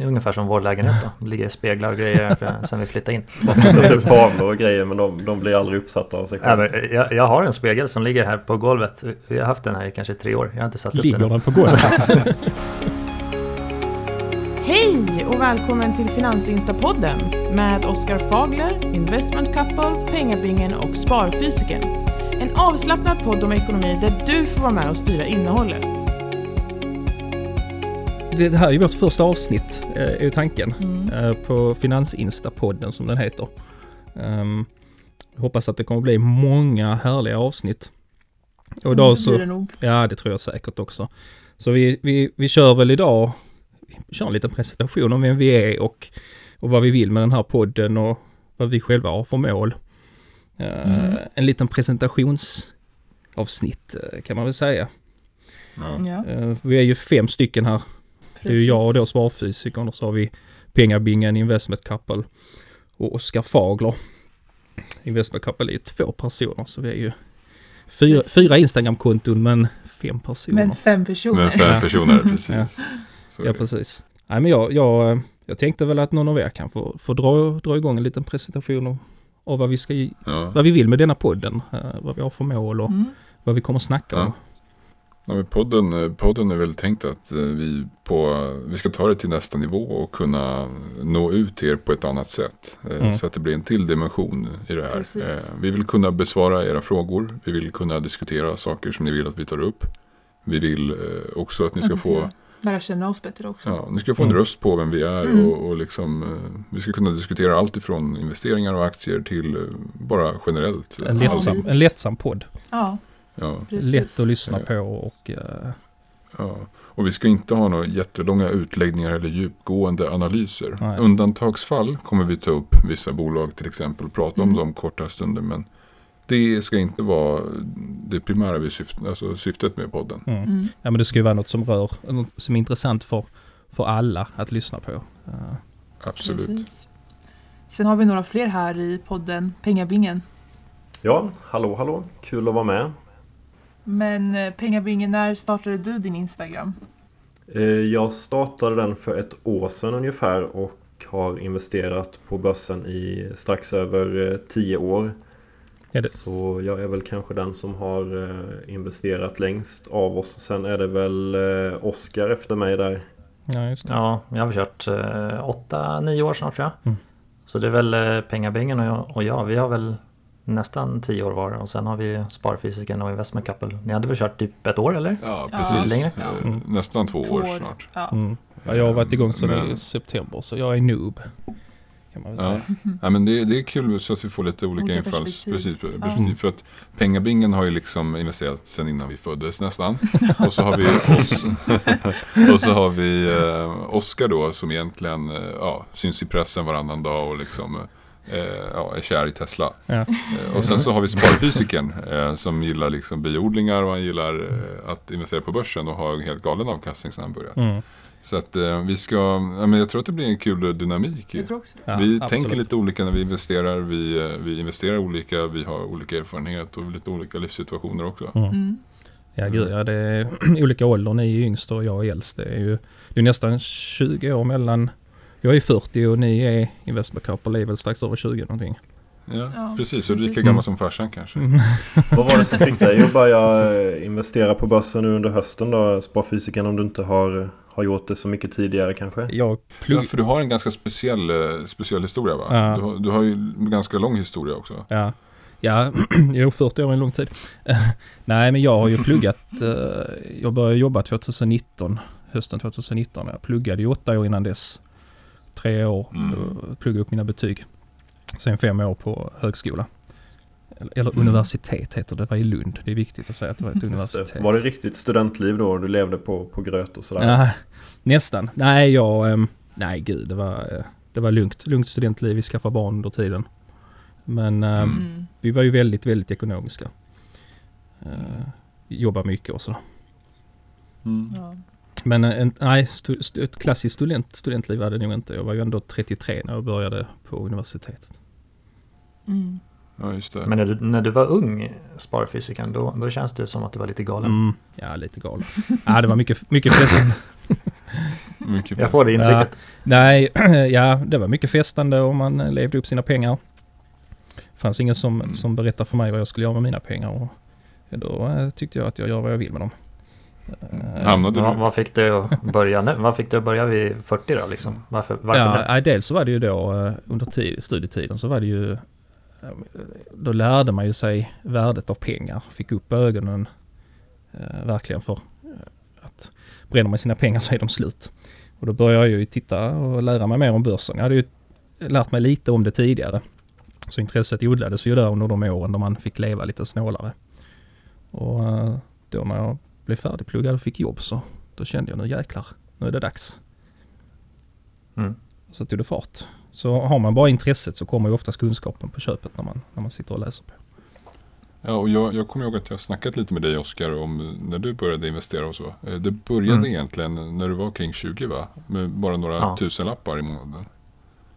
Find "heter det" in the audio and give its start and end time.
261.94-262.22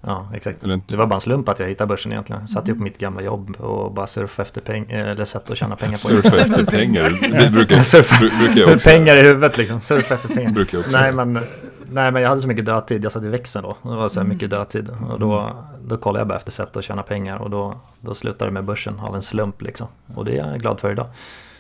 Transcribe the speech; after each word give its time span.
Ja, 0.08 0.28
exakt. 0.34 0.62
Det 0.88 0.96
var 0.98 1.06
bara 1.06 1.16
en 1.16 1.22
slump 1.22 1.50
att 1.50 1.60
jag 1.60 1.68
hittade 1.68 1.88
börsen 1.88 2.12
egentligen. 2.12 2.42
Jag 2.42 2.50
satt 2.50 2.68
ju 2.70 2.76
på 2.76 2.82
mitt 2.82 2.98
gamla 2.98 3.22
jobb 3.22 3.56
och 3.60 3.94
bara 3.94 4.08
surfade 4.08 4.48
efter 4.48 4.62
pengar, 4.62 5.06
eller 5.06 5.26
sätt 5.26 5.52
att 5.52 5.58
tjäna 5.58 5.76
pengar 5.76 5.92
på. 5.92 5.98
Surfa 5.98 6.38
efter 6.42 6.66
pengar. 6.66 7.10
Det 7.44 7.52
brukar, 7.52 7.76
Surfa- 7.78 8.14
bru- 8.22 8.40
brukar 8.40 8.62
jag 8.62 8.76
också 8.76 8.90
pengar 8.90 9.16
i 9.16 9.22
huvudet 9.22 9.58
liksom, 9.58 9.82
surfa 9.82 10.14
efter 10.14 10.36
pengar. 10.36 10.52
Brukar 10.52 10.78
jag 10.78 10.86
också 10.86 10.98
Nej 10.98 11.12
men, 11.12 11.34
nej 11.92 12.12
men 12.12 12.22
jag 12.22 12.30
hade 12.30 12.42
så 12.42 12.48
mycket 12.48 12.66
dödtid, 12.66 13.04
jag 13.04 13.12
satt 13.12 13.24
i 13.24 13.28
växeln 13.28 13.64
då. 13.66 13.90
Det 13.90 13.96
var 13.96 14.10
så 14.10 14.20
här 14.20 14.28
mycket 14.28 14.50
dödtid. 14.50 14.90
Och 15.10 15.20
då, 15.20 15.52
då 15.86 15.98
kollade 15.98 16.20
jag 16.20 16.28
bara 16.28 16.38
efter 16.38 16.52
sätt 16.52 16.78
att 16.78 16.84
tjäna 16.84 17.04
pengar 17.04 17.38
och 17.38 17.50
då, 17.50 17.76
då 18.02 18.14
slutade 18.16 18.46
det 18.52 18.54
med 18.54 18.64
börsen 18.64 19.00
av 19.00 19.16
en 19.16 19.22
slump 19.22 19.62
liksom. 19.62 19.88
Och 20.16 20.26
det 20.26 20.38
är 20.38 20.48
jag 20.52 20.60
glad 20.62 20.80
för 20.80 20.92
idag. 20.92 21.08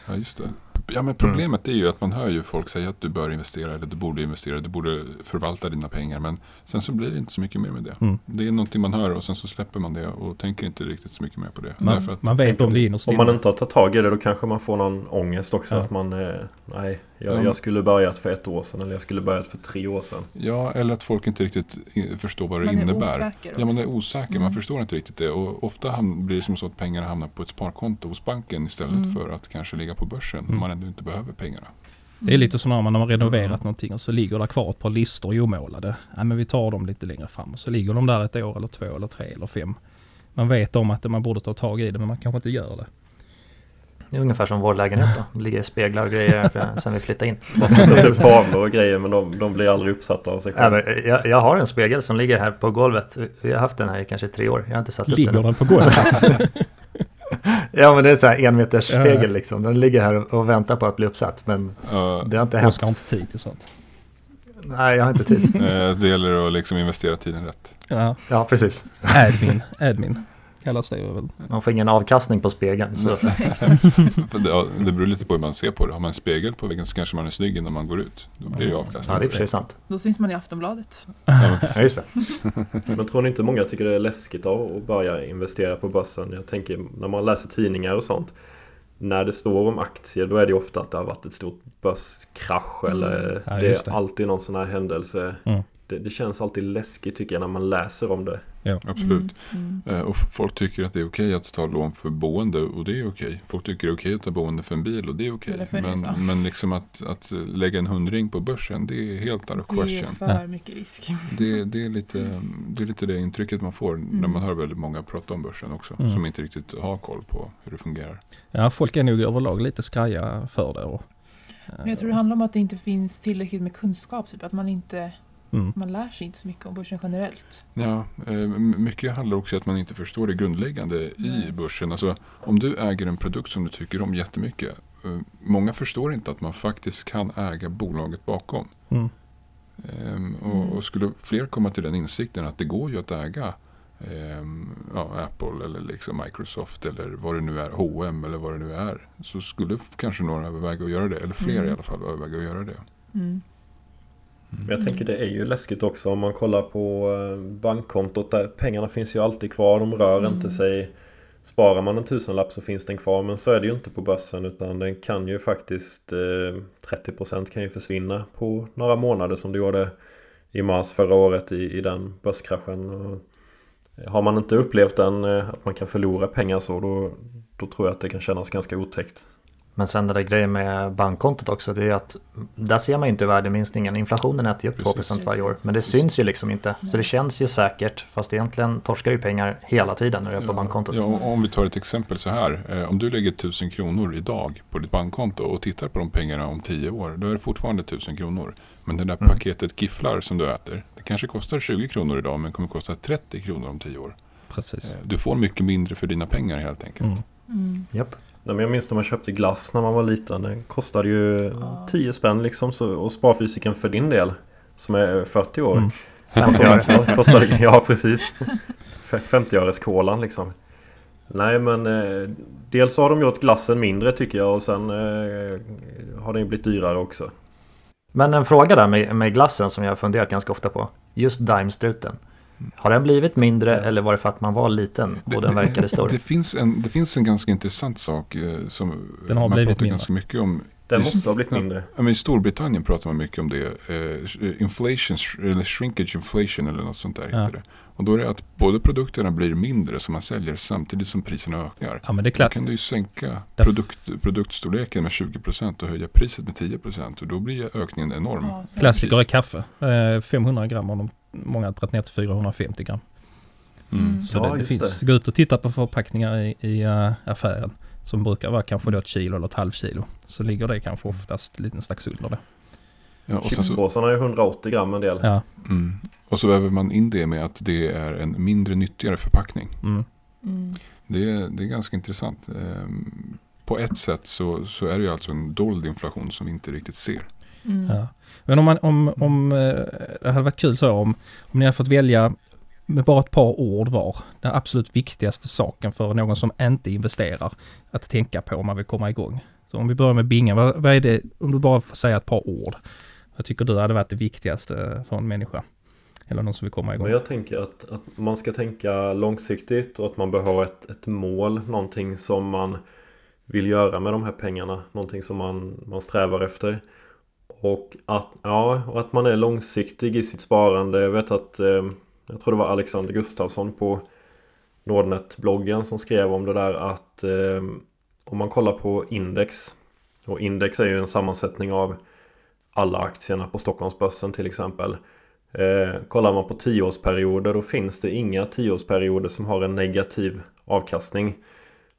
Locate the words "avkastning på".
71.90-72.50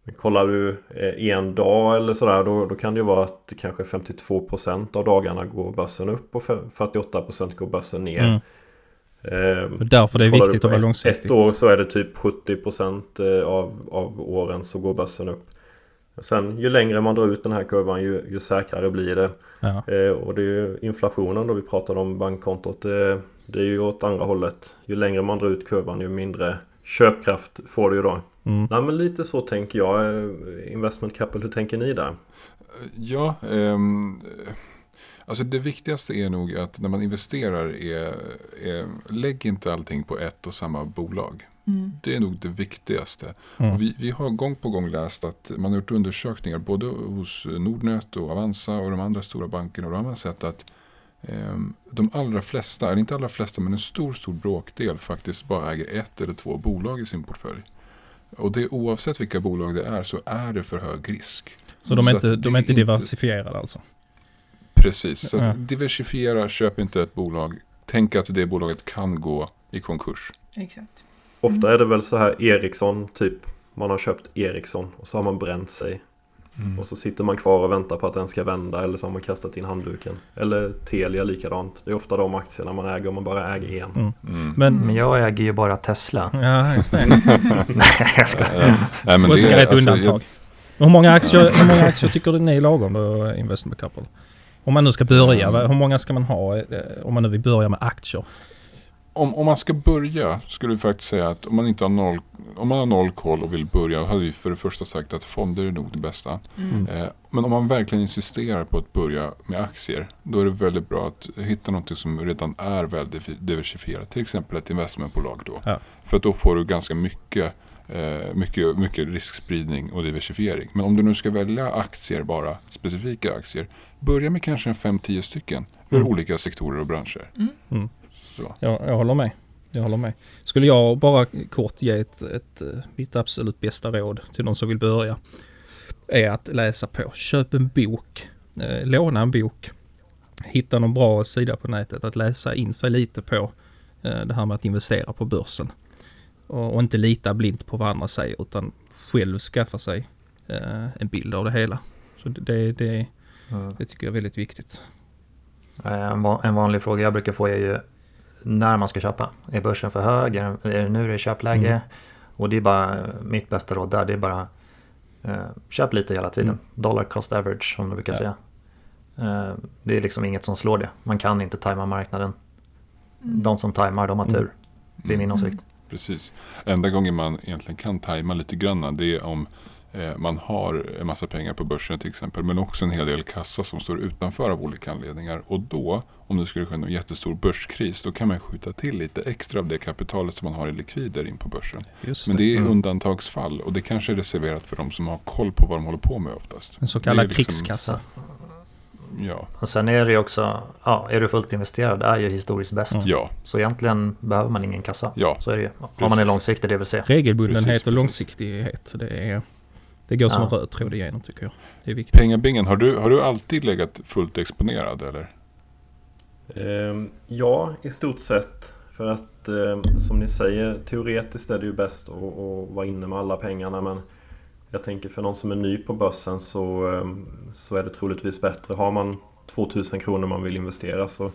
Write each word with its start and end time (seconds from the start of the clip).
Men 0.04 0.14
Kollar 0.14 0.46
du 0.46 0.76
eh, 0.90 1.28
en 1.28 1.54
dag 1.54 1.96
eller 1.96 2.12
sådär 2.12 2.44
då, 2.44 2.66
då 2.66 2.74
kan 2.74 2.94
det 2.94 3.00
ju 3.00 3.06
vara 3.06 3.24
att 3.24 3.52
kanske 3.58 3.82
52% 3.82 4.96
av 4.96 5.04
dagarna 5.04 5.44
går 5.44 5.72
börsen 5.72 6.08
upp 6.08 6.36
och 6.36 6.42
48% 6.42 7.56
går 7.56 7.66
börsen 7.66 8.04
ner. 8.04 8.20
Mm. 8.20 8.40
Eh, 9.24 9.72
Och 9.72 9.86
därför 9.86 10.18
det 10.18 10.24
är 10.24 10.30
viktigt 10.30 10.64
att 10.64 10.70
vara 10.70 10.80
långsiktig. 10.80 11.24
Ett 11.24 11.30
år 11.30 11.52
så 11.52 11.68
är 11.68 11.76
det 11.76 11.84
typ 11.84 12.16
70% 12.16 13.40
eh, 13.40 13.46
av, 13.46 13.88
av 13.90 14.20
åren 14.20 14.64
så 14.64 14.78
går 14.78 14.94
börsen 14.94 15.28
upp. 15.28 15.50
Sen 16.18 16.58
ju 16.58 16.70
längre 16.70 17.00
man 17.00 17.14
drar 17.14 17.28
ut 17.28 17.42
den 17.42 17.52
här 17.52 17.64
kurvan 17.64 18.02
ju, 18.02 18.24
ju 18.30 18.40
säkrare 18.40 18.90
blir 18.90 19.16
det. 19.16 19.30
Ja. 19.60 19.82
Eh, 19.94 20.10
och 20.10 20.34
det 20.34 20.42
är 20.42 20.46
ju 20.46 20.78
inflationen 20.82 21.46
då 21.46 21.54
vi 21.54 21.62
pratade 21.62 22.00
om 22.00 22.18
bankkontot. 22.18 22.82
Det, 22.82 23.20
det 23.46 23.58
är 23.58 23.64
ju 23.64 23.78
åt 23.78 24.04
andra 24.04 24.24
hållet. 24.24 24.76
Ju 24.86 24.96
längre 24.96 25.22
man 25.22 25.38
drar 25.38 25.50
ut 25.50 25.68
kurvan 25.68 26.00
ju 26.00 26.08
mindre 26.08 26.56
köpkraft 26.84 27.60
får 27.68 27.90
du 27.90 27.96
ju 27.96 28.02
då. 28.02 28.20
Mm. 28.44 28.68
Nej 28.70 28.82
men 28.82 28.96
lite 28.96 29.24
så 29.24 29.40
tänker 29.40 29.78
jag. 29.78 30.16
Eh, 30.16 30.72
Investment 30.72 31.14
Capital, 31.14 31.42
hur 31.42 31.50
tänker 31.50 31.78
ni 31.78 31.92
där? 31.92 32.16
Ja, 32.96 33.34
ehm, 33.50 34.20
alltså 35.24 35.44
det 35.44 35.58
viktigaste 35.58 36.14
är 36.14 36.30
nog 36.30 36.56
att 36.56 36.80
när 36.80 36.88
man 36.88 37.02
investerar 37.02 37.68
är, 37.68 38.14
är 38.62 38.86
lägg 39.08 39.46
inte 39.46 39.72
allting 39.72 40.02
på 40.02 40.18
ett 40.18 40.46
och 40.46 40.54
samma 40.54 40.84
bolag. 40.84 41.46
Mm. 41.66 41.92
Det 42.02 42.16
är 42.16 42.20
nog 42.20 42.36
det 42.36 42.48
viktigaste. 42.48 43.34
Mm. 43.58 43.72
Och 43.74 43.82
vi, 43.82 43.96
vi 43.98 44.10
har 44.10 44.30
gång 44.30 44.56
på 44.56 44.70
gång 44.70 44.88
läst 44.88 45.24
att 45.24 45.50
man 45.56 45.72
har 45.72 45.78
gjort 45.78 45.90
undersökningar 45.90 46.58
både 46.58 46.86
hos 46.86 47.46
Nordnet 47.46 48.16
och 48.16 48.30
Avanza 48.30 48.76
och 48.76 48.90
de 48.90 49.00
andra 49.00 49.22
stora 49.22 49.48
bankerna. 49.48 49.86
Och 49.86 49.90
då 49.90 49.96
har 49.96 50.04
man 50.04 50.16
sett 50.16 50.44
att 50.44 50.64
ehm, 51.22 51.74
de 51.90 52.10
allra 52.12 52.42
flesta, 52.42 52.86
eller 52.86 53.00
inte 53.00 53.14
allra 53.14 53.28
flesta, 53.28 53.60
men 53.60 53.72
en 53.72 53.78
stor, 53.78 54.12
stor 54.12 54.32
bråkdel 54.32 54.98
faktiskt 54.98 55.48
bara 55.48 55.72
äger 55.72 55.98
ett 55.98 56.20
eller 56.20 56.34
två 56.34 56.56
bolag 56.56 57.00
i 57.00 57.06
sin 57.06 57.22
portfölj. 57.22 57.62
Och 58.36 58.52
det 58.52 58.68
oavsett 58.68 59.20
vilka 59.20 59.40
bolag 59.40 59.74
det 59.74 59.84
är 59.84 60.02
så 60.02 60.20
är 60.26 60.52
det 60.52 60.62
för 60.62 60.78
hög 60.78 61.10
risk. 61.10 61.50
Så 61.82 61.94
de 61.94 62.06
är 62.08 62.10
Så 62.10 62.16
inte, 62.16 62.36
de 62.36 62.54
är 62.54 62.58
inte 62.58 62.72
inte- 62.72 62.80
diversifierade 62.80 63.58
alltså? 63.58 63.80
Precis, 64.74 65.28
så 65.30 65.36
att 65.38 65.44
Ja. 65.44 65.52
diversifiera, 65.56 66.48
köp 66.48 66.78
inte 66.78 67.02
ett 67.02 67.14
bolag. 67.14 67.54
Tänk 67.86 68.14
att 68.14 68.34
det 68.34 68.46
bolaget 68.46 68.84
kan 68.84 69.20
gå 69.20 69.50
i 69.70 69.80
konkurs. 69.80 70.32
Exakt. 70.56 71.04
Ofta 71.40 71.74
är 71.74 71.78
det 71.78 71.84
väl 71.84 72.02
så 72.02 72.16
här 72.16 72.42
Ericsson 72.42 73.08
typ. 73.08 73.46
Man 73.74 73.90
har 73.90 73.98
köpt 73.98 74.36
Ericsson 74.38 74.92
och 74.96 75.06
så 75.08 75.18
har 75.18 75.22
man 75.24 75.38
bränt 75.38 75.70
sig. 75.70 76.00
Och 76.78 76.86
så 76.86 76.96
sitter 76.96 77.24
man 77.24 77.36
kvar 77.36 77.58
och 77.58 77.72
väntar 77.72 77.96
på 77.96 78.06
att 78.06 78.14
den 78.14 78.28
ska 78.28 78.44
vända 78.44 78.84
eller 78.84 78.96
så 78.98 79.06
har 79.06 79.12
man 79.12 79.22
kastat 79.22 79.56
in 79.56 79.64
handduken. 79.64 80.12
Eller 80.36 80.72
Telia 80.84 81.24
likadant. 81.24 81.82
Det 81.84 81.90
är 81.90 81.94
ofta 81.94 82.16
de 82.16 82.34
aktierna 82.34 82.72
man 82.72 82.86
äger 82.88 83.08
om 83.08 83.14
man 83.14 83.24
bara 83.24 83.54
äger 83.56 83.82
en. 83.84 83.90
Mm. 83.90 84.12
Mm. 84.28 84.54
Men, 84.56 84.74
Men 84.76 84.94
jag 84.94 85.26
äger 85.28 85.44
ju 85.44 85.52
bara 85.52 85.76
Tesla. 85.76 86.30
ja 86.32 86.74
just 86.76 86.90
det. 86.90 87.06
Nej, 87.68 88.12
jag 88.16 88.28
skojar. 88.28 88.52
Ja, 88.54 88.74
nej, 89.04 89.18
men 89.18 89.30
Oskar 89.32 89.50
det 89.50 89.56
är 89.56 89.62
ett 89.62 89.72
alltså, 89.72 89.90
undantag. 89.90 90.22
Hur 90.78 90.88
många 90.88 91.12
aktier, 91.12 91.40
hur 91.60 91.68
många 91.68 91.84
aktier 91.84 92.10
tycker 92.10 92.32
du 92.32 92.38
ni 92.38 92.56
är 92.56 92.60
lagom 92.60 92.92
då, 92.92 93.34
Investment 93.34 93.80
Couple? 93.80 94.02
Om 94.64 94.74
man 94.74 94.84
nu 94.84 94.92
ska 94.92 95.04
börja, 95.04 95.48
Mm. 95.48 95.66
hur 95.70 95.74
många 95.76 95.98
ska 95.98 96.12
man 96.12 96.22
ha 96.22 96.56
eh, 96.56 96.62
om 97.02 97.14
man 97.14 97.22
nu 97.22 97.28
vill 97.28 97.40
börja 97.40 97.68
med 97.68 97.78
aktier? 97.82 98.24
Om, 99.16 99.34
om 99.34 99.46
man 99.46 99.56
ska 99.56 99.72
börja 99.72 100.40
skulle 100.48 100.72
vi 100.74 100.78
faktiskt 100.80 101.08
säga 101.10 101.28
att 101.28 101.46
om 101.46 101.56
man 101.56 101.66
inte 101.66 101.84
har 101.84 101.88
noll, 101.88 102.18
om 102.56 102.68
man 102.68 102.78
har 102.78 102.86
noll 102.86 103.10
koll 103.10 103.42
och 103.42 103.54
vill 103.54 103.66
börja 103.66 104.04
hade 104.04 104.20
vi 104.20 104.32
för 104.32 104.50
det 104.50 104.56
första 104.56 104.84
sagt 104.84 105.12
att 105.14 105.24
fonder 105.24 105.64
är 105.64 105.72
nog 105.72 105.86
det 105.92 105.98
bästa. 105.98 106.40
Mm. 106.58 106.86
Eh, 106.88 107.06
men 107.30 107.44
om 107.44 107.50
man 107.50 107.68
verkligen 107.68 108.02
insisterar 108.02 108.64
på 108.64 108.78
att 108.78 108.92
börja 108.92 109.32
med 109.46 109.60
aktier 109.60 110.08
då 110.22 110.40
är 110.40 110.44
det 110.44 110.50
väldigt 110.50 110.88
bra 110.88 111.06
att 111.06 111.28
hitta 111.44 111.72
något 111.72 111.98
som 111.98 112.20
redan 112.20 112.54
är 112.58 112.84
väl 112.84 113.06
div- 113.06 113.36
diversifierat. 113.40 114.10
Till 114.10 114.22
exempel 114.22 114.58
ett 114.58 114.70
investmentbolag 114.70 115.40
då. 115.44 115.60
Ja. 115.64 115.80
För 116.04 116.16
att 116.16 116.22
då 116.22 116.32
får 116.32 116.56
du 116.56 116.64
ganska 116.64 116.94
mycket, 116.94 117.52
eh, 117.88 118.34
mycket, 118.34 118.78
mycket 118.78 119.04
riskspridning 119.04 119.92
och 119.92 120.02
diversifiering. 120.02 120.68
Men 120.72 120.84
om 120.84 120.96
du 120.96 121.02
nu 121.02 121.14
ska 121.14 121.30
välja 121.30 121.72
aktier 121.72 122.22
bara, 122.22 122.56
specifika 122.70 123.34
aktier. 123.36 123.68
Börja 124.00 124.30
med 124.30 124.42
kanske 124.42 124.70
en 124.70 124.74
5-10 124.74 125.20
stycken 125.22 125.66
ur 125.90 125.96
Mm. 125.96 126.08
olika 126.08 126.38
sektorer 126.38 126.80
och 126.80 126.86
branscher. 126.86 127.30
Mm. 127.70 127.88
Så. 128.36 128.54
Jag, 128.60 128.80
jag 128.86 128.96
håller 128.96 129.14
med. 129.14 129.30
Jag 129.72 129.82
håller 129.82 129.96
med. 129.96 130.12
Skulle 130.44 130.66
jag 130.66 130.98
bara 130.98 131.26
kort 131.50 131.82
ge 131.82 131.90
ett, 131.90 132.22
ett, 132.22 132.60
eh, 132.62 132.68
mitt 132.96 133.16
absolut 133.16 133.60
bästa 133.60 133.90
råd 133.90 134.20
till 134.32 134.44
någon 134.44 134.56
som 134.56 134.68
vill 134.68 134.78
börja. 134.78 135.16
Är 136.08 136.30
att 136.30 136.48
läsa 136.48 136.86
på. 136.86 137.10
Köp 137.14 137.54
en 137.54 137.68
bok. 137.74 138.28
Eh, 138.60 138.86
låna 138.86 139.20
en 139.20 139.30
bok. 139.30 139.70
Hitta 140.44 140.78
någon 140.78 140.94
bra 140.94 141.24
sida 141.24 141.56
på 141.56 141.68
nätet 141.68 142.04
att 142.04 142.16
läsa 142.16 142.54
in 142.54 142.74
sig 142.74 142.90
lite 142.90 143.22
på 143.22 143.52
eh, 144.02 144.20
det 144.26 144.34
här 144.34 144.46
med 144.46 144.54
att 144.54 144.64
investera 144.64 145.12
på 145.12 145.24
börsen. 145.24 145.72
Och, 146.46 146.80
inte 146.80 146.96
lita 146.96 147.34
blint 147.34 147.66
på 147.66 147.76
vad 147.76 147.88
andra 147.88 148.08
säger 148.08 148.42
utan 148.42 148.72
själv 149.12 149.38
skaffa 149.38 149.78
sig 149.78 150.08
en 151.00 151.08
bild 151.08 151.34
av 151.34 151.44
det 151.44 151.50
hela. 151.50 151.78
Så 152.22 152.28
det, 152.28 152.40
det, 152.40 152.72
det, 152.72 153.06
Mm. 153.50 153.76
tycker 153.76 154.06
jag 154.06 154.10
är 154.10 154.14
väldigt 154.14 154.38
viktigt. 154.38 154.82
En 156.42 156.54
vanlig 156.54 156.82
fråga 156.82 157.02
jag 157.02 157.12
brukar 157.12 157.32
få 157.32 157.46
är 157.46 157.56
ju 157.56 157.78
när 158.44 158.76
man 158.76 158.88
ska 158.88 159.00
köpa. 159.00 159.30
Är 159.52 159.60
börsen 159.60 159.90
för 159.90 160.02
hög? 160.02 160.36
Är, 160.36 160.66
är 160.66 160.82
det 160.82 160.88
nu 160.88 161.06
det 161.08 161.14
är 161.14 161.18
köpläge? 161.18 161.68
Mm. 161.68 161.80
Och 162.36 162.48
det 162.48 162.56
är 162.56 162.60
bara 162.60 163.06
mitt 163.22 163.48
bästa 163.50 163.74
råd 163.74 163.90
där. 163.90 164.04
Det 164.04 164.12
är 164.12 164.16
bara 164.16 164.48
eh, 165.22 165.36
köp 165.68 165.92
lite 165.92 166.14
hela 166.14 166.30
tiden. 166.30 166.48
Mm. 166.48 166.60
Dollar 166.74 167.04
cost 167.04 167.32
average 167.32 167.74
som 167.76 167.88
du 167.88 167.94
brukar 167.94 168.12
Ja. 168.12 168.18
säga. 168.18 168.34
Eh, 169.16 169.54
det 169.82 169.96
är 169.96 170.00
liksom 170.00 170.24
inget 170.24 170.44
som 170.44 170.56
slår 170.56 170.78
det. 170.78 170.88
Man 171.02 171.18
kan 171.18 171.40
inte 171.40 171.56
tajma 171.56 171.86
marknaden. 171.86 172.32
de 173.26 173.58
som 173.58 173.72
tajmar, 173.72 174.08
de 174.08 174.18
har 174.18 174.26
tur. 174.26 174.52
Det 174.96 175.14
är 175.14 175.18
min 175.18 175.30
Mm. 175.30 175.34
åsikt. 175.34 175.64
Precis. 175.90 176.32
Enda 176.64 176.88
gången 176.90 177.14
man 177.14 177.38
egentligen 177.42 177.76
kan 177.76 177.98
tajma 177.98 178.34
lite 178.34 178.56
grann 178.56 178.96
det 178.96 179.04
är 179.16 179.24
om 179.24 179.46
man 180.16 180.38
har 180.38 180.86
en 181.00 181.06
massa 181.06 181.26
pengar 181.26 181.52
på 181.54 181.64
börsen 181.64 181.98
till 181.98 182.08
exempel. 182.10 182.42
Men 182.42 182.58
också 182.58 182.84
en 182.84 182.90
hel 182.90 183.06
del 183.06 183.22
kassa 183.22 183.64
som 183.64 183.80
står 183.80 184.00
utanför 184.00 184.50
av 184.50 184.62
olika 184.62 184.92
anledningar. 184.92 185.42
Och 185.46 185.60
då, 185.60 186.02
om 186.26 186.36
det 186.36 186.46
skulle 186.46 186.66
ske 186.66 186.74
en 186.74 186.88
jättestor 186.88 187.34
börskris, 187.34 188.02
då 188.02 188.12
kan 188.12 188.28
man 188.28 188.40
skjuta 188.40 188.72
till 188.72 188.98
lite 188.98 189.22
extra 189.22 189.60
av 189.60 189.66
det 189.66 189.78
kapitalet 189.78 190.34
som 190.36 190.44
man 190.50 190.54
har 190.60 190.68
i 190.68 190.72
likvider 190.72 191.26
in 191.28 191.36
på 191.36 191.48
börsen. 191.48 191.82
Just 192.00 192.26
Men 192.28 192.36
det. 192.36 192.42
det 192.42 192.54
är 192.54 192.58
Mm. 192.58 192.70
undantagsfall 192.70 193.60
och 193.60 193.72
det 193.72 193.80
kanske 193.82 194.12
är 194.12 194.16
reserverat 194.16 194.62
för 194.62 194.76
de 194.76 194.90
som 194.90 195.06
har 195.08 195.18
koll 195.24 195.52
på 195.52 195.66
vad 195.66 195.78
de 195.78 195.84
håller 195.84 195.98
på 195.98 196.18
med 196.18 196.32
oftast. 196.34 196.78
En 196.80 196.88
så 196.88 196.98
Det 196.98 197.02
är 197.02 197.04
kallad 197.04 197.26
liksom- 197.28 197.44
krigskassa. 197.44 198.00
Ja, 199.18 199.48
Och 199.60 199.68
sen 199.68 199.88
är 199.88 200.04
det 200.04 200.10
ju 200.12 200.18
också, 200.18 200.62
ja, 200.84 201.08
är 201.10 201.20
du 201.20 201.28
fullt 201.28 201.52
investerad 201.52 202.02
är 202.02 202.18
ju 202.18 202.28
historiskt 202.30 202.72
bäst. 202.72 202.94
Mm. 202.94 203.06
ja, 203.06 203.30
Så 203.44 203.58
egentligen 203.58 204.16
behöver 204.20 204.50
man 204.50 204.64
ingen 204.64 204.82
kassa. 204.82 205.12
ja. 205.14 205.36
Så 205.40 205.50
är 205.50 205.56
det 205.56 205.62
ju. 205.62 205.70
Har 205.78 205.88
Precis. 205.88 206.10
man 206.10 206.18
en 206.18 206.26
långsiktig 206.26 206.70
DVC. 206.70 206.94
Regelbundenhet 207.06 207.64
Precis, 207.66 207.86
och 207.86 207.92
långsiktighet. 207.92 208.92
Det, 208.94 209.08
är, 209.08 209.42
det 210.08 210.16
går 210.16 210.28
som 210.28 210.42
Ja. 210.42 210.48
en 210.48 210.58
röd 210.58 210.70
tråd 210.70 210.94
igenom 210.94 211.20
tycker 211.20 211.42
jag. 211.42 211.52
Det 211.84 211.90
är 211.90 211.94
viktigt. 211.94 212.20
Pengabingen, 212.20 212.66
har 212.66 212.76
du, 212.76 212.96
har 212.96 213.10
du 213.10 213.22
alltid 213.22 213.64
legat 213.64 214.00
fullt 214.04 214.38
exponerad 214.38 215.02
eller? 215.02 215.30
Ehm, 216.54 217.10
ja, 217.26 217.74
i 217.82 217.90
stort 217.90 218.18
sett. 218.18 218.74
För 218.96 219.06
att 219.06 219.48
ehm, 219.48 219.82
som 219.98 220.18
ni 220.18 220.28
säger, 220.28 220.78
teoretiskt 220.86 221.50
är 221.50 221.58
det 221.58 221.66
ju 221.66 221.72
bäst 221.72 222.08
att, 222.08 222.14
att 222.14 222.70
vara 222.70 222.86
inne 222.86 223.06
med 223.06 223.18
alla 223.18 223.36
pengarna. 223.36 223.80
Men 223.80 224.00
jag 224.70 224.84
tänker 224.84 225.08
för 225.08 225.22
någon 225.22 225.34
som 225.34 225.52
är 225.52 225.56
ny 225.56 225.76
på 225.78 225.92
börsen 225.92 226.40
så, 226.40 226.86
ehm, 226.88 227.26
så 227.52 227.76
är 227.76 227.82
det 227.82 227.90
troligtvis 227.90 228.40
bättre. 228.40 228.74
Har 228.74 228.90
man 228.90 229.16
2000 229.46 230.00
kronor 230.00 230.26
man 230.26 230.42
vill 230.42 230.56
investera 230.56 231.08
så 231.08 231.30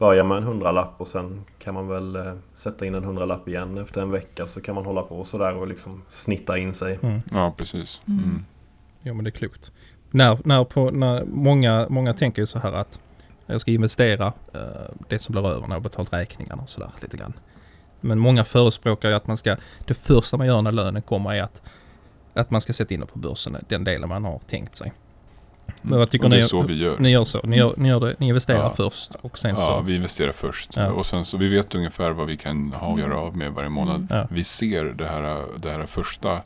börja 0.00 0.24
med 0.24 0.36
en 0.36 0.44
hundralapp 0.44 0.94
och 0.98 1.06
sen 1.06 1.44
kan 1.58 1.74
man 1.74 1.88
väl 1.88 2.16
eh, 2.16 2.34
sätta 2.54 2.86
in 2.86 2.94
en 2.94 3.04
hundralapp 3.04 3.48
igen 3.48 3.78
efter 3.78 4.02
en 4.02 4.10
vecka. 4.10 4.46
Så 4.46 4.60
kan 4.60 4.74
man 4.74 4.84
hålla 4.84 5.02
på 5.02 5.24
sådär 5.24 5.54
och 5.54 5.66
liksom 5.66 6.02
snitta 6.08 6.58
in 6.58 6.74
sig. 6.74 6.98
Mm. 7.02 7.20
Ja, 7.30 7.54
precis. 7.56 8.02
Mm. 8.08 8.24
Mm. 8.24 8.44
Ja 9.02 9.14
men 9.14 9.24
det 9.24 9.28
är 9.28 9.32
klokt. 9.32 9.72
När, 10.10 10.38
när, 10.44 10.64
på, 10.64 10.90
när 10.90 11.24
många, 11.24 11.86
många 11.88 12.12
tänker 12.12 12.42
ju 12.42 12.46
så 12.46 12.58
här 12.58 12.72
att 12.72 13.00
jag 13.46 13.60
ska 13.60 13.70
investera 13.70 14.32
eh, 14.54 14.60
det 15.08 15.18
som 15.18 15.32
blir 15.32 15.46
över 15.48 15.66
när 15.66 15.74
jag 15.74 15.82
betalt 15.82 16.12
räkningarna 16.12 16.62
och 16.62 16.70
sådär 16.70 16.90
lite 17.02 17.16
grann. 17.16 17.32
Men 18.00 18.18
många 18.18 18.44
förespråkar 18.44 19.08
ju 19.08 19.14
att 19.14 19.26
man 19.26 19.36
ska, 19.36 19.56
det 19.86 19.94
första 19.94 20.36
man 20.36 20.46
gör 20.46 20.62
när 20.62 20.72
lönen 20.72 21.02
kommer 21.02 21.34
är 21.34 21.42
att, 21.42 21.62
att 22.34 22.50
man 22.50 22.60
ska 22.60 22.72
sätta 22.72 22.94
in 22.94 23.00
det 23.00 23.06
på 23.06 23.18
börsen, 23.18 23.56
den 23.68 23.84
delen 23.84 24.08
man 24.08 24.24
har 24.24 24.38
tänkt 24.38 24.76
sig. 24.76 24.92
Men 25.82 25.98
vad 25.98 26.10
tycker 26.10 26.24
och 26.24 26.30
det 26.30 26.36
ni- 26.36 26.42
är 26.42 26.46
så 26.46 26.62
vi 26.62 26.82
gör. 26.84 26.98
Ni 26.98 27.10
gör 27.10 27.24
så, 27.24 27.40
ni, 27.44 27.56
gör, 27.56 27.74
ni, 27.76 27.88
gör 27.88 28.00
det, 28.00 28.14
ni 28.18 28.28
investerar 28.28 28.58
Ja. 28.58 28.70
först 28.76 29.10
och 29.22 29.38
sen 29.38 29.50
Ja, 29.50 29.56
så... 29.56 29.80
vi 29.86 29.96
investerar 29.96 30.32
först. 30.32 30.76
Ja. 30.76 30.90
Och 30.92 31.06
sen 31.06 31.24
så 31.24 31.36
vi 31.36 31.48
vet 31.48 31.74
ungefär 31.74 32.10
vad 32.10 32.26
vi 32.26 32.36
kan 32.36 32.72
ha 32.72 32.94
att 32.94 33.00
göra 33.00 33.18
av 33.18 33.36
med 33.36 33.52
varje 33.52 33.68
månad. 33.68 33.96
Mm. 33.96 34.06
Ja. 34.10 34.26
Vi 34.30 34.44
ser 34.44 34.84
det 34.84 35.06
här, 35.06 35.44
det 35.56 35.70
här 35.70 35.86
första 35.86 36.40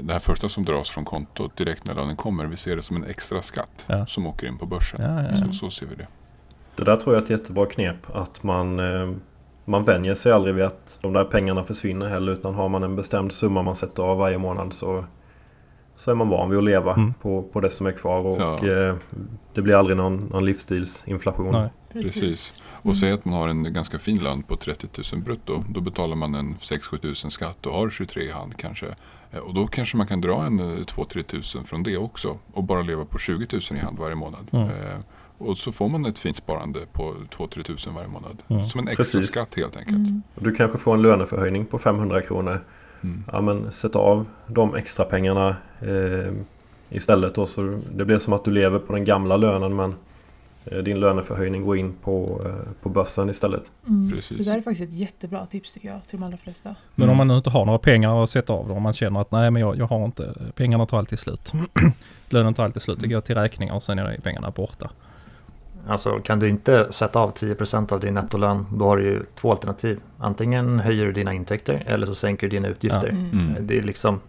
det 0.00 0.12
här 0.12 0.20
första 0.20 0.48
som 0.48 0.64
dras 0.64 0.90
från 0.90 1.04
kontot 1.04 1.56
direkt 1.56 1.84
när 1.84 1.94
lönen 1.94 2.16
kommer. 2.16 2.44
Vi 2.46 2.56
ser 2.56 2.76
det 2.76 2.82
som 2.82 2.96
en 2.96 3.04
extra 3.04 3.42
skatt 3.42 3.84
Ja. 3.86 4.06
som 4.06 4.26
åker 4.26 4.46
in 4.46 4.58
på 4.58 4.66
börsen. 4.66 5.00
Ja, 5.02 5.22
ja, 5.22 5.28
ja. 5.40 5.46
Så, 5.46 5.52
så 5.52 5.70
ser 5.70 5.86
vi 5.86 5.94
det. 5.94 6.06
Det 6.76 6.84
där 6.84 6.96
tror 6.96 7.14
jag 7.14 7.20
är 7.20 7.24
ett 7.24 7.30
jättebra 7.30 7.66
knep. 7.66 7.96
Att 8.14 8.42
man, 8.42 8.80
eh, 8.80 9.10
man 9.64 9.84
vänjer 9.84 10.14
sig 10.14 10.32
aldrig 10.32 10.54
vid 10.54 10.64
att 10.64 10.98
de 11.02 11.12
där 11.12 11.24
pengarna 11.24 11.64
försvinner 11.64 12.06
heller. 12.08 12.32
Utan 12.32 12.54
har 12.54 12.68
man 12.68 12.82
en 12.82 12.96
bestämd 12.96 13.32
summa 13.32 13.62
man 13.62 13.76
sätter 13.76 14.02
av 14.02 14.18
varje 14.18 14.38
månad 14.38 14.72
så, 14.74 15.04
så 15.96 16.10
är 16.10 16.14
man 16.14 16.28
van 16.28 16.50
vid 16.50 16.58
att 16.58 16.64
leva 16.64 16.94
Mm. 16.94 17.14
på, 17.14 17.42
på 17.42 17.60
det 17.60 17.70
som 17.70 17.86
är 17.86 17.92
kvar. 17.92 18.20
Och 18.20 18.40
Ja. 18.40 18.68
eh, 18.88 18.94
det 19.54 19.62
blir 19.62 19.74
aldrig 19.74 19.96
någon, 19.96 20.16
någon 20.16 20.44
livsstilsinflation. 20.44 21.52
Nej. 21.52 21.68
Precis. 21.92 22.62
Och 22.72 22.84
Mm. 22.84 22.94
säg 22.94 23.12
att 23.12 23.24
man 23.24 23.34
har 23.34 23.48
en 23.48 23.72
ganska 23.72 23.98
fin 23.98 24.18
lön 24.18 24.42
på 24.42 24.56
30 24.56 24.88
000 25.14 25.22
brutto. 25.22 25.64
Då 25.68 25.80
betalar 25.80 26.16
man 26.16 26.34
en 26.34 26.54
6-7 26.60 26.98
tusen 26.98 27.30
skatt 27.30 27.66
och 27.66 27.72
har 27.72 27.90
23 27.90 28.22
i 28.22 28.30
hand 28.30 28.56
kanske. 28.56 28.86
Eh, 29.32 29.38
Och 29.38 29.54
då 29.54 29.66
kanske 29.66 29.96
man 29.96 30.06
kan 30.06 30.20
dra 30.20 30.42
en 30.46 30.60
2-3 30.86 31.22
tusen 31.22 31.64
från 31.64 31.82
det 31.82 31.96
också. 31.96 32.38
Och 32.52 32.64
bara 32.64 32.82
leva 32.82 33.04
på 33.04 33.18
20 33.18 33.46
000 33.52 33.78
i 33.80 33.82
hand 33.84 33.98
varje 33.98 34.14
månad. 34.14 34.48
Mm. 34.52 34.66
Eh, 34.68 34.72
Och 35.38 35.56
så 35.58 35.72
får 35.72 35.88
man 35.88 36.06
ett 36.06 36.18
fint 36.18 36.36
sparande 36.36 36.80
på 36.92 37.14
2-3 37.30 37.62
tusen 37.62 37.94
varje 37.94 38.08
månad. 38.08 38.42
Mm. 38.48 38.64
Som 38.68 38.80
en 38.80 38.88
extra 38.88 39.04
Precis. 39.04 39.26
skatt 39.30 39.54
helt 39.56 39.76
enkelt. 39.76 39.96
Mm. 40.08 40.22
Och 40.34 40.42
Du 40.42 40.54
kanske 40.54 40.78
får 40.78 40.94
en 40.94 41.02
löneförhöjning 41.02 41.66
på 41.66 41.78
500 41.78 42.22
kronor. 42.22 42.60
Mm. 43.06 43.24
Ja 43.32 43.40
men 43.40 43.72
sätt 43.72 43.96
av 43.96 44.26
de 44.46 44.74
extra 44.74 45.04
pengarna 45.04 45.56
eh, 45.80 46.32
istället. 46.90 47.34
Då, 47.34 47.46
så 47.46 47.80
det 47.94 48.04
blir 48.04 48.18
som 48.18 48.32
att 48.32 48.44
du 48.44 48.50
lever 48.50 48.78
på 48.78 48.92
den 48.92 49.04
gamla 49.04 49.36
lönen 49.36 49.76
men 49.76 49.94
eh, 50.64 50.78
din 50.78 51.00
löneförhöjning 51.00 51.64
går 51.64 51.76
in 51.76 51.92
på, 52.02 52.40
eh, 52.44 52.72
på 52.82 52.88
börsen 52.88 53.30
istället. 53.30 53.72
Mm. 53.88 54.16
Det 54.30 54.44
där 54.44 54.56
är 54.56 54.60
faktiskt 54.60 54.92
ett 54.92 54.98
jättebra 54.98 55.46
tips 55.46 55.72
tycker 55.74 55.88
jag 55.88 56.00
till 56.06 56.18
de 56.18 56.24
allra 56.26 56.36
flesta. 56.36 56.74
Men 56.94 57.08
om 57.08 57.14
Mm. 57.14 57.16
man 57.16 57.28
nu 57.28 57.36
inte 57.36 57.50
har 57.50 57.64
några 57.64 57.78
pengar 57.78 58.22
att 58.22 58.30
sätta 58.30 58.52
av 58.52 58.68
då, 58.68 58.74
om 58.74 58.82
man 58.82 58.92
känner 58.92 59.20
att 59.20 59.30
nej 59.30 59.50
men 59.50 59.62
jag, 59.62 59.76
jag 59.76 59.86
har 59.86 60.04
inte, 60.04 60.34
pengarna 60.54 60.86
tar 60.86 60.98
alltid 60.98 61.18
slut. 61.18 61.52
Lönen 62.28 62.54
tar 62.54 62.64
alltid 62.64 62.82
slut, 62.82 62.98
det 63.00 63.08
går 63.08 63.20
till 63.20 63.34
räkningar 63.34 63.74
och 63.74 63.82
sen 63.82 63.98
är 63.98 64.04
det 64.08 64.20
pengarna 64.20 64.50
borta. 64.50 64.90
Alltså 65.88 66.18
kan 66.24 66.38
du 66.40 66.48
inte 66.48 66.92
sätta 66.92 67.18
av 67.20 67.32
10% 67.34 67.92
av 67.92 68.00
din 68.00 68.14
nettolön 68.14 68.66
då 68.72 68.84
har 68.84 68.96
du 68.96 69.04
ju 69.04 69.22
två 69.40 69.50
alternativ. 69.50 70.00
Antingen 70.18 70.80
höjer 70.80 71.06
du 71.06 71.12
dina 71.12 71.32
intäkter 71.32 71.84
eller 71.86 72.06
så 72.06 72.14
sänker 72.14 72.48
du 72.48 72.56
dina 72.56 72.68
utgifter. 72.68 73.08
Mm. 73.08 73.30
Mm. 73.30 73.66
Det 73.66 73.76
är 73.78 73.82
liksom, 73.82 74.20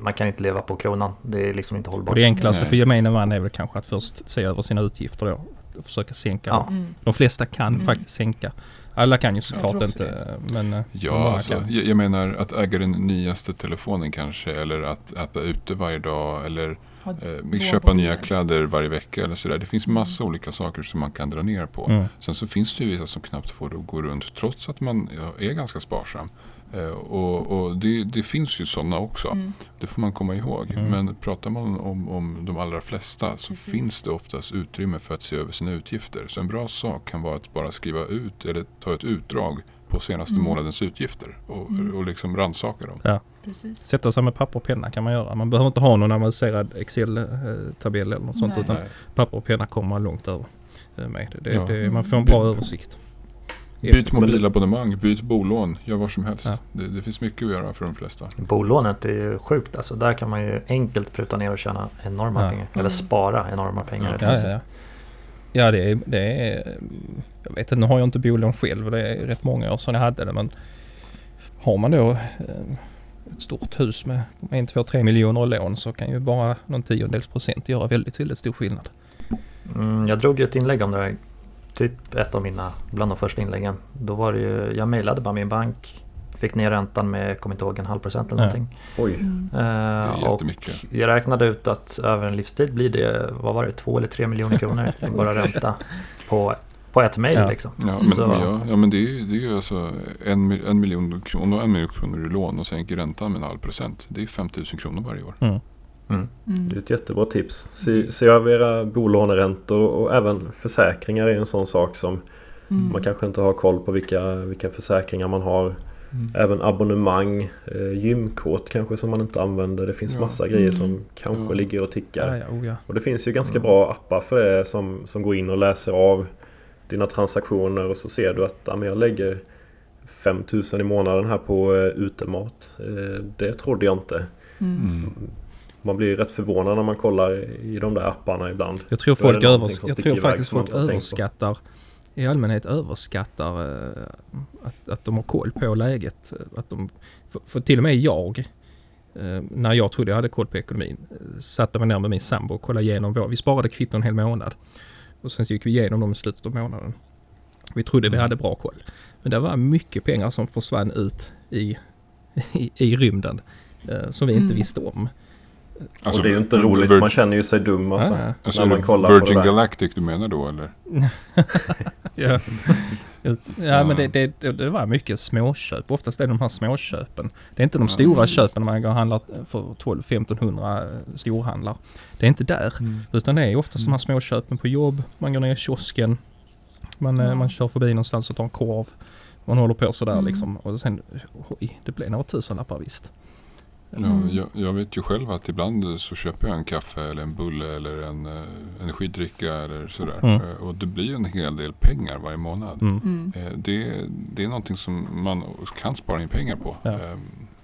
man 0.00 0.12
kan 0.12 0.26
inte 0.26 0.42
leva 0.42 0.60
på 0.62 0.76
kronan. 0.76 1.12
Det 1.22 1.48
är 1.50 1.54
liksom 1.54 1.76
inte 1.76 1.90
Och 1.90 1.94
hållbart. 1.96 2.14
det 2.14 2.24
enklaste 2.24 2.66
för 2.66 2.76
gemene 2.76 3.10
man 3.10 3.32
är 3.32 3.40
väl 3.40 3.50
kanske 3.50 3.78
att 3.78 3.86
först 3.86 4.28
se 4.28 4.42
över 4.42 4.62
sina 4.62 4.80
utgifter 4.80 5.26
då. 5.26 5.40
Och 5.78 5.84
försöka 5.84 6.14
sänka 6.14 6.50
Ja. 6.50 6.56
dem. 6.56 6.68
Mm. 6.68 6.94
De 7.04 7.14
flesta 7.14 7.46
kan 7.46 7.74
Mm. 7.74 7.86
faktiskt 7.86 8.10
sänka. 8.10 8.52
Alla 8.94 9.18
kan 9.18 9.34
ju 9.34 9.38
Jag 9.38 9.44
såklart 9.44 9.82
inte 9.82 10.38
men 10.52 10.72
eh, 10.72 10.82
Ja, 10.92 11.32
alltså, 11.32 11.64
jag, 11.68 11.84
jag 11.84 11.96
menar 11.96 12.34
att 12.34 12.52
äga 12.52 12.78
den 12.78 12.90
nyaste 12.90 13.52
telefonen 13.52 14.12
kanske. 14.12 14.50
Eller 14.50 14.82
att 14.82 15.12
äta 15.12 15.40
ute 15.40 15.74
varje 15.74 15.98
dag. 15.98 16.46
Eller 16.46 16.78
eh, 17.04 17.60
köpa 17.60 17.92
nya 17.92 18.14
kläder 18.14 18.62
varje 18.64 18.88
vecka. 18.88 19.24
Eller 19.24 19.34
sådär. 19.34 19.58
Det 19.58 19.66
finns 19.66 19.86
massa 19.86 20.24
olika 20.24 20.52
saker 20.52 20.82
som 20.82 21.00
man 21.00 21.10
kan 21.10 21.30
dra 21.30 21.42
ner 21.42 21.66
på. 21.66 21.86
Mm. 21.86 22.04
Sen 22.18 22.34
så 22.34 22.46
finns 22.46 22.76
det 22.76 22.84
ju 22.84 22.90
vissa 22.90 23.06
som 23.06 23.22
knappt 23.22 23.50
får 23.50 23.70
det 23.70 23.76
att 23.76 23.86
gå 23.86 24.02
runt 24.02 24.34
trots 24.34 24.68
att 24.68 24.80
man 24.80 25.08
ja, 25.16 25.46
är 25.46 25.52
ganska 25.52 25.80
sparsam. 25.80 26.30
Eh, 26.72 26.88
och 26.90 27.46
och 27.62 27.76
det, 27.76 28.04
det 28.04 28.22
finns 28.22 28.60
ju 28.60 28.66
sådana 28.66 28.98
också. 28.98 29.28
Mm. 29.28 29.52
Det 29.80 29.86
får 29.86 30.00
man 30.00 30.12
komma 30.12 30.34
ihåg. 30.34 30.70
Mm. 30.70 30.84
Men 30.90 31.14
pratar 31.14 31.50
man 31.50 31.80
om, 31.80 32.08
om 32.08 32.38
de 32.44 32.58
allra 32.58 32.80
flesta 32.80 33.36
så 33.36 33.48
Precis. 33.52 33.72
finns 33.72 34.02
det 34.02 34.10
oftast 34.10 34.52
utrymme 34.52 34.98
för 34.98 35.14
att 35.14 35.22
se 35.22 35.36
över 35.36 35.52
sina 35.52 35.72
utgifter. 35.72 36.24
Så 36.28 36.40
en 36.40 36.48
bra 36.48 36.68
sak 36.68 37.10
kan 37.10 37.22
vara 37.22 37.36
att 37.36 37.52
bara 37.54 37.72
skriva 37.72 38.04
ut 38.06 38.44
eller 38.44 38.64
ta 38.80 38.94
ett 38.94 39.04
utdrag 39.04 39.58
på 39.88 40.00
senaste 40.00 40.34
Mm. 40.34 40.44
månadens 40.44 40.82
utgifter 40.82 41.38
och, 41.46 41.70
Mm. 41.70 41.96
och 41.96 42.04
liksom 42.06 42.36
rannsaka 42.36 42.86
dem. 42.86 43.18
Precis. 43.44 43.78
Sätta 43.78 44.12
sig 44.12 44.22
med 44.22 44.34
papper 44.34 44.56
och 44.56 44.62
penna 44.64 44.90
kan 44.90 45.04
man 45.04 45.12
göra. 45.12 45.34
Man 45.34 45.50
behöver 45.50 45.66
inte 45.66 45.80
ha 45.80 45.96
någon 45.96 46.12
avancerad 46.12 46.72
Excel-tabell 46.76 48.12
eller 48.12 48.26
något 48.26 48.38
sånt 48.38 48.52
Nej. 48.56 48.64
utan 48.64 48.76
papper 49.14 49.36
och 49.36 49.44
penna 49.44 49.66
kommer 49.66 49.88
man 49.88 50.02
långt 50.02 50.28
över 50.28 50.44
eh, 50.96 51.08
med. 51.08 51.36
Det, 51.40 51.52
Ja. 51.54 51.64
det, 51.66 51.90
man 51.90 52.04
får 52.04 52.16
en 52.16 52.24
bra 52.24 52.40
Mm. 52.40 52.48
översikt. 52.52 52.98
Byt 53.82 54.12
mobilabonnemang, 54.12 54.96
byt 54.96 55.22
bolån, 55.22 55.78
gör 55.84 55.96
vad 55.96 56.10
som 56.10 56.24
helst. 56.24 56.44
Ja. 56.44 56.58
Det, 56.72 56.88
det 56.88 57.02
finns 57.02 57.20
mycket 57.20 57.46
att 57.46 57.52
göra 57.52 57.72
för 57.72 57.84
de 57.84 57.94
flesta. 57.94 58.28
Bolånet 58.36 59.04
är 59.04 59.08
ju 59.08 59.38
sjukt. 59.38 59.76
Alltså, 59.76 59.94
där 59.94 60.12
kan 60.12 60.30
man 60.30 60.42
ju 60.42 60.60
enkelt 60.68 61.12
pruta 61.12 61.36
ner 61.36 61.50
och 61.50 61.58
tjäna 61.58 61.88
enorma 62.02 62.42
Ja. 62.42 62.50
pengar. 62.50 62.66
Eller 62.74 62.88
spara 62.88 63.46
enorma 63.52 63.82
pengar. 63.82 64.18
Ja. 64.20 64.36
ja, 64.42 64.48
ja. 64.48 64.60
ja 65.52 65.70
det, 65.70 65.90
är, 65.90 65.98
det 66.06 66.18
är... 66.18 66.78
Jag 67.42 67.54
vet 67.54 67.58
inte, 67.58 67.76
nu 67.76 67.86
har 67.86 67.98
jag 67.98 68.06
inte 68.06 68.18
bolån 68.18 68.52
själv. 68.52 68.90
Det 68.90 69.08
är 69.08 69.26
rätt 69.26 69.44
många 69.44 69.72
år 69.72 69.76
sedan 69.76 69.94
jag 69.94 70.00
hade 70.00 70.24
det. 70.24 70.32
Men 70.32 70.50
har 71.62 71.76
man 71.76 71.90
då 71.90 72.10
eh, 72.10 72.16
ett 73.32 73.42
stort 73.42 73.80
hus 73.80 74.06
med 74.06 74.20
1, 74.50 74.68
2, 74.68 74.84
3 74.84 75.02
miljoner 75.04 75.46
i 75.46 75.58
lån 75.58 75.76
så 75.76 75.92
kan 75.92 76.10
ju 76.10 76.18
bara 76.18 76.56
någon 76.66 76.82
tiondels 76.82 77.26
procent 77.26 77.68
göra 77.68 77.86
väldigt, 77.86 78.20
väldigt 78.20 78.38
stor 78.38 78.52
skillnad. 78.52 78.88
Mm, 79.74 80.08
jag 80.08 80.18
drog 80.18 80.38
ju 80.38 80.44
ett 80.44 80.56
inlägg 80.56 80.82
om 80.82 80.90
det 80.90 80.98
här. 80.98 81.16
Typ 81.74 82.14
ett 82.14 82.34
av 82.34 82.42
mina, 82.42 82.70
bland 82.90 83.10
de 83.10 83.18
första 83.18 83.42
inläggen. 83.42 83.74
Då 83.92 84.14
var 84.14 84.32
det 84.32 84.38
ju, 84.38 84.72
jag 84.76 84.88
mejlade 84.88 85.20
bara 85.20 85.34
min 85.34 85.48
bank. 85.48 86.04
Fick 86.36 86.54
ner 86.54 86.70
räntan 86.70 87.10
med, 87.10 87.40
kommer 87.40 87.54
inte 87.54 87.64
ihåg, 87.64 87.78
en 87.78 87.86
halv 87.86 88.00
procent 88.00 88.32
eller 88.32 88.42
någonting. 88.42 88.78
Oj, 88.98 89.14
Mm. 89.14 89.50
Eh, 89.54 89.60
är 89.60 90.12
och 90.24 90.32
jättemycket. 90.32 90.84
jag 90.90 91.08
räknade 91.08 91.46
ut 91.46 91.66
att 91.66 91.98
över 91.98 92.26
en 92.28 92.36
livstid 92.36 92.74
blir 92.74 92.90
det, 92.90 93.30
vad 93.40 93.54
var 93.54 93.66
det, 93.66 93.72
två 93.72 93.98
eller 93.98 94.08
tre 94.08 94.26
miljoner 94.26 94.58
kronor 94.58 94.90
i 95.00 95.10
bara 95.16 95.34
ränta 95.42 95.74
på, 96.28 96.54
på 96.92 97.02
ett 97.02 97.18
mejl 97.18 97.36
Ja. 97.36 97.48
liksom. 97.48 97.70
Ja, 97.76 97.98
men, 98.02 98.12
Så- 98.12 98.20
ja, 98.42 98.60
ja, 98.68 98.76
men 98.76 98.90
det 98.90 98.96
är 98.96 99.00
ju, 99.00 99.20
det 99.20 99.36
är 99.36 99.40
ju 99.40 99.56
alltså 99.56 99.90
en, 100.26 100.60
en 100.68 100.80
miljon 100.80 101.20
kronor, 101.20 101.62
en 101.62 101.72
miljon 101.72 101.88
kronor 101.88 102.26
i 102.26 102.28
lån 102.28 102.58
och 102.58 102.66
sänker 102.66 102.96
räntan 102.96 103.32
med 103.32 103.42
en 103.42 103.48
halv 103.48 103.58
procent. 103.58 104.06
Det 104.08 104.22
är 104.22 104.26
5 104.26 104.48
000 104.56 104.64
kronor 104.66 105.02
varje 105.08 105.22
år. 105.22 105.34
Mm. 105.40 105.60
Mm. 106.08 106.28
Mm. 106.46 106.68
det 106.68 106.74
är 106.74 106.78
ett 106.78 106.90
jättebra 106.90 107.24
tips. 107.24 107.68
Se, 107.70 108.12
se 108.12 108.26
över 108.26 108.50
era 108.50 108.84
bolåneräntor 108.84 109.80
och 109.88 110.14
även 110.14 110.48
försäkringar 110.58 111.26
är 111.26 111.34
en 111.36 111.46
sån 111.46 111.66
sak 111.66 111.96
som 111.96 112.20
Mm. 112.70 112.92
man 112.92 113.02
kanske 113.02 113.26
inte 113.26 113.40
har 113.40 113.52
koll 113.52 113.78
på 113.80 113.92
vilka, 113.92 114.34
vilka 114.34 114.70
försäkringar 114.70 115.28
man 115.28 115.42
har. 115.42 115.64
Mm. 115.64 116.30
Även 116.34 116.62
abonnemang, 116.62 117.50
eh, 117.66 117.92
gymkort 117.98 118.68
kanske 118.68 118.96
som 118.96 119.10
man 119.10 119.20
inte 119.20 119.42
använder. 119.42 119.86
Det 119.86 119.92
finns 119.92 120.14
Ja. 120.14 120.20
massa 120.20 120.48
grejer 120.48 120.60
Mm. 120.60 120.72
som 120.72 121.00
kanske 121.14 121.44
Ja. 121.44 121.52
ligger 121.52 121.82
och 121.82 121.90
tickar. 121.92 122.28
Ja, 122.36 122.36
ja, 122.36 122.56
oh, 122.58 122.66
ja. 122.66 122.74
Och 122.86 122.94
det 122.94 123.00
finns 123.00 123.28
ju 123.28 123.32
ganska 123.32 123.58
bra 123.60 123.90
appar 123.90 124.20
för 124.20 124.44
det 124.44 124.64
som, 124.64 125.00
som 125.04 125.22
går 125.22 125.34
in 125.36 125.50
och 125.50 125.58
läser 125.58 125.92
av 125.92 126.26
dina 126.88 127.06
transaktioner 127.06 127.84
och 127.84 127.96
så 127.96 128.08
ser 128.08 128.34
du 128.34 128.44
att 128.44 128.60
ja, 128.64 128.76
men 128.76 128.88
jag 128.88 128.98
lägger 128.98 129.38
5000 130.06 130.80
i 130.80 130.84
månaden 130.84 131.24
här 131.26 131.38
på 131.38 131.74
eh, 131.74 131.84
utemat. 131.86 132.72
Eh, 132.78 133.24
det 133.36 133.54
trodde 133.54 133.86
jag 133.86 133.96
inte. 133.98 134.26
Mm. 134.58 135.10
Man 135.82 135.96
blir 135.96 136.16
rätt 136.16 136.30
förvånad 136.30 136.76
när 136.76 136.82
man 136.82 136.96
kollar 136.96 137.44
i 137.64 137.78
de 137.78 137.94
där 137.94 138.02
apparna 138.08 138.50
ibland. 138.50 138.80
Jag 138.88 138.98
tror 138.98 139.14
folk 139.14 139.44
övers- 139.44 139.84
jag 139.88 139.96
tror 139.96 140.16
faktiskt 140.16 140.50
folk 140.50 140.74
överskattar 140.74 141.58
i 142.14 142.26
allmänhet 142.26 142.64
överskattar 142.66 143.60
eh, 143.86 144.02
att, 144.64 144.88
att 144.88 145.04
de 145.04 145.16
har 145.16 145.22
koll 145.22 145.52
på 145.52 145.74
läget. 145.74 146.32
Att 146.56 146.70
de, 146.70 146.88
för, 147.30 147.40
för 147.46 147.60
till 147.60 147.78
och 147.78 147.82
med 147.82 147.96
jag, 147.96 148.38
eh, 149.14 149.42
när 149.50 149.72
jag 149.72 149.92
trodde 149.92 150.10
jag 150.10 150.16
hade 150.16 150.28
koll 150.28 150.46
på 150.46 150.58
ekonomin, 150.58 150.96
eh, 151.10 151.38
satte 151.40 151.78
mig 151.78 151.88
ner 151.88 151.98
med 151.98 152.10
min 152.10 152.20
sambo 152.20 152.54
och 152.54 152.62
kollade 152.62 152.84
igenom 152.86 153.12
vår, 153.12 153.28
vi 153.28 153.36
sparade 153.36 153.68
kvitton 153.68 153.98
en 154.00 154.02
hel 154.02 154.14
månad. 154.14 154.54
Och 155.20 155.32
sen 155.32 155.46
gick 155.48 155.66
vi 155.66 155.70
igenom 155.70 156.00
dem 156.00 156.12
i 156.12 156.14
slutet 156.14 156.46
av 156.46 156.54
månaden. 156.54 156.92
Vi 157.74 157.82
trodde 157.82 158.08
vi 158.10 158.16
hade 158.16 158.36
bra 158.36 158.54
koll. 158.54 158.82
Men 159.22 159.30
det 159.30 159.38
var 159.38 159.56
mycket 159.56 160.04
pengar 160.04 160.30
som 160.30 160.46
försvann 160.46 160.90
ut 160.90 161.32
i, 161.50 161.78
i, 162.52 162.70
i 162.76 162.96
rymden. 162.96 163.40
Som 164.10 164.28
vi 164.28 164.32
inte 164.34 164.44
Mm. 164.44 164.56
visste 164.56 164.80
om. 164.80 165.08
Alltså, 166.02 166.20
och 166.20 166.22
det 166.22 166.28
är 166.28 166.30
ju 166.30 166.36
inte 166.38 166.56
roligt, 166.56 166.90
Virgin- 166.90 167.00
man 167.00 167.10
känner 167.10 167.36
ju 167.36 167.42
sig 167.42 167.60
dum 167.60 167.92
alltså. 167.92 168.14
Ah. 168.14 168.34
Alltså 168.44 168.60
när 168.60 168.66
är 168.66 168.70
man 168.70 168.78
det 168.78 168.84
kollar 168.84 169.08
på 169.08 169.14
det 169.14 169.20
Virgin 169.20 169.36
där. 169.36 169.44
Galactic 169.44 169.94
du 169.94 170.00
menar 170.00 170.28
då 170.28 170.48
eller? 170.48 170.70
Ja, 172.14 172.38
ja 173.56 173.84
men 173.84 173.96
det, 173.96 174.06
det, 174.08 174.52
det, 174.52 174.70
var 174.70 174.86
mycket 174.86 175.20
småköp. 175.20 175.90
Oftast 175.90 176.20
är 176.20 176.26
det 176.26 176.32
de 176.32 176.40
här 176.40 176.48
småköpen. 176.48 177.30
Det 177.54 177.62
är 177.62 177.64
inte 177.64 177.78
de 177.78 177.88
stora 177.88 178.26
köpen 178.26 178.62
när 178.64 178.72
man 178.72 178.82
går 178.82 178.88
och 178.88 178.94
handlar 178.94 179.20
för 179.44 179.58
12-1500 179.60 180.98
storhandlar. 181.16 181.76
Det 182.18 182.26
är 182.26 182.28
inte 182.28 182.44
där. 182.44 182.72
Utan 183.12 183.34
det 183.34 183.44
är 183.44 183.56
oftast 183.56 183.84
de 183.84 183.90
här 183.90 183.98
småköpen 183.98 184.58
på 184.58 184.68
jobb. 184.68 185.02
Man 185.18 185.32
går 185.32 185.40
ner 185.40 185.52
i 185.52 185.56
kiosken. 185.56 186.18
Man, 186.98 187.16
Ja. 187.16 187.34
man 187.34 187.48
kör 187.48 187.68
förbi 187.68 187.88
någonstans 187.94 188.30
och 188.30 188.36
tar 188.36 188.44
en 188.44 188.50
korv. 188.50 188.86
Man 189.44 189.58
håller 189.58 189.74
på 189.74 189.92
sådär 189.92 190.12
Mm. 190.12 190.24
liksom. 190.26 190.56
Och 190.56 190.80
sen, 190.80 191.02
oj, 191.48 191.80
det 191.84 191.92
blev 191.92 192.10
några 192.10 192.24
tusenlappar 192.24 192.78
visst. 192.78 193.12
Ja, 193.96 193.98
Mm. 193.98 194.28
jag, 194.30 194.46
jag 194.52 194.72
vet 194.72 194.96
ju 194.96 195.02
själv 195.02 195.30
att 195.30 195.48
ibland 195.48 196.00
så 196.00 196.14
köper 196.14 196.48
jag 196.48 196.56
en 196.58 196.64
kaffe 196.64 197.00
eller 197.02 197.22
en 197.22 197.34
bulle 197.34 197.76
eller 197.76 198.02
en 198.02 198.26
eh, 198.26 198.42
energidricka 198.82 199.54
eller 199.54 199.88
sådär. 199.88 200.18
Mm. 200.22 200.34
Eh, 200.34 200.62
och 200.62 200.74
det 200.74 200.86
blir 200.86 201.04
ju 201.04 201.14
en 201.14 201.24
hel 201.24 201.56
del 201.56 201.72
pengar 201.72 202.18
varje 202.18 202.36
månad. 202.36 202.82
Mm. 202.82 203.00
Mm. 203.04 203.32
Eh, 203.36 203.52
det, 203.56 203.94
det 204.08 204.44
är 204.44 204.48
någonting 204.48 204.76
som 204.76 205.06
man 205.24 205.42
kan 205.82 205.96
spara 205.96 206.22
in 206.22 206.28
pengar 206.28 206.56
på. 206.56 206.76
Ja. 206.82 206.90
Eh, 206.92 206.98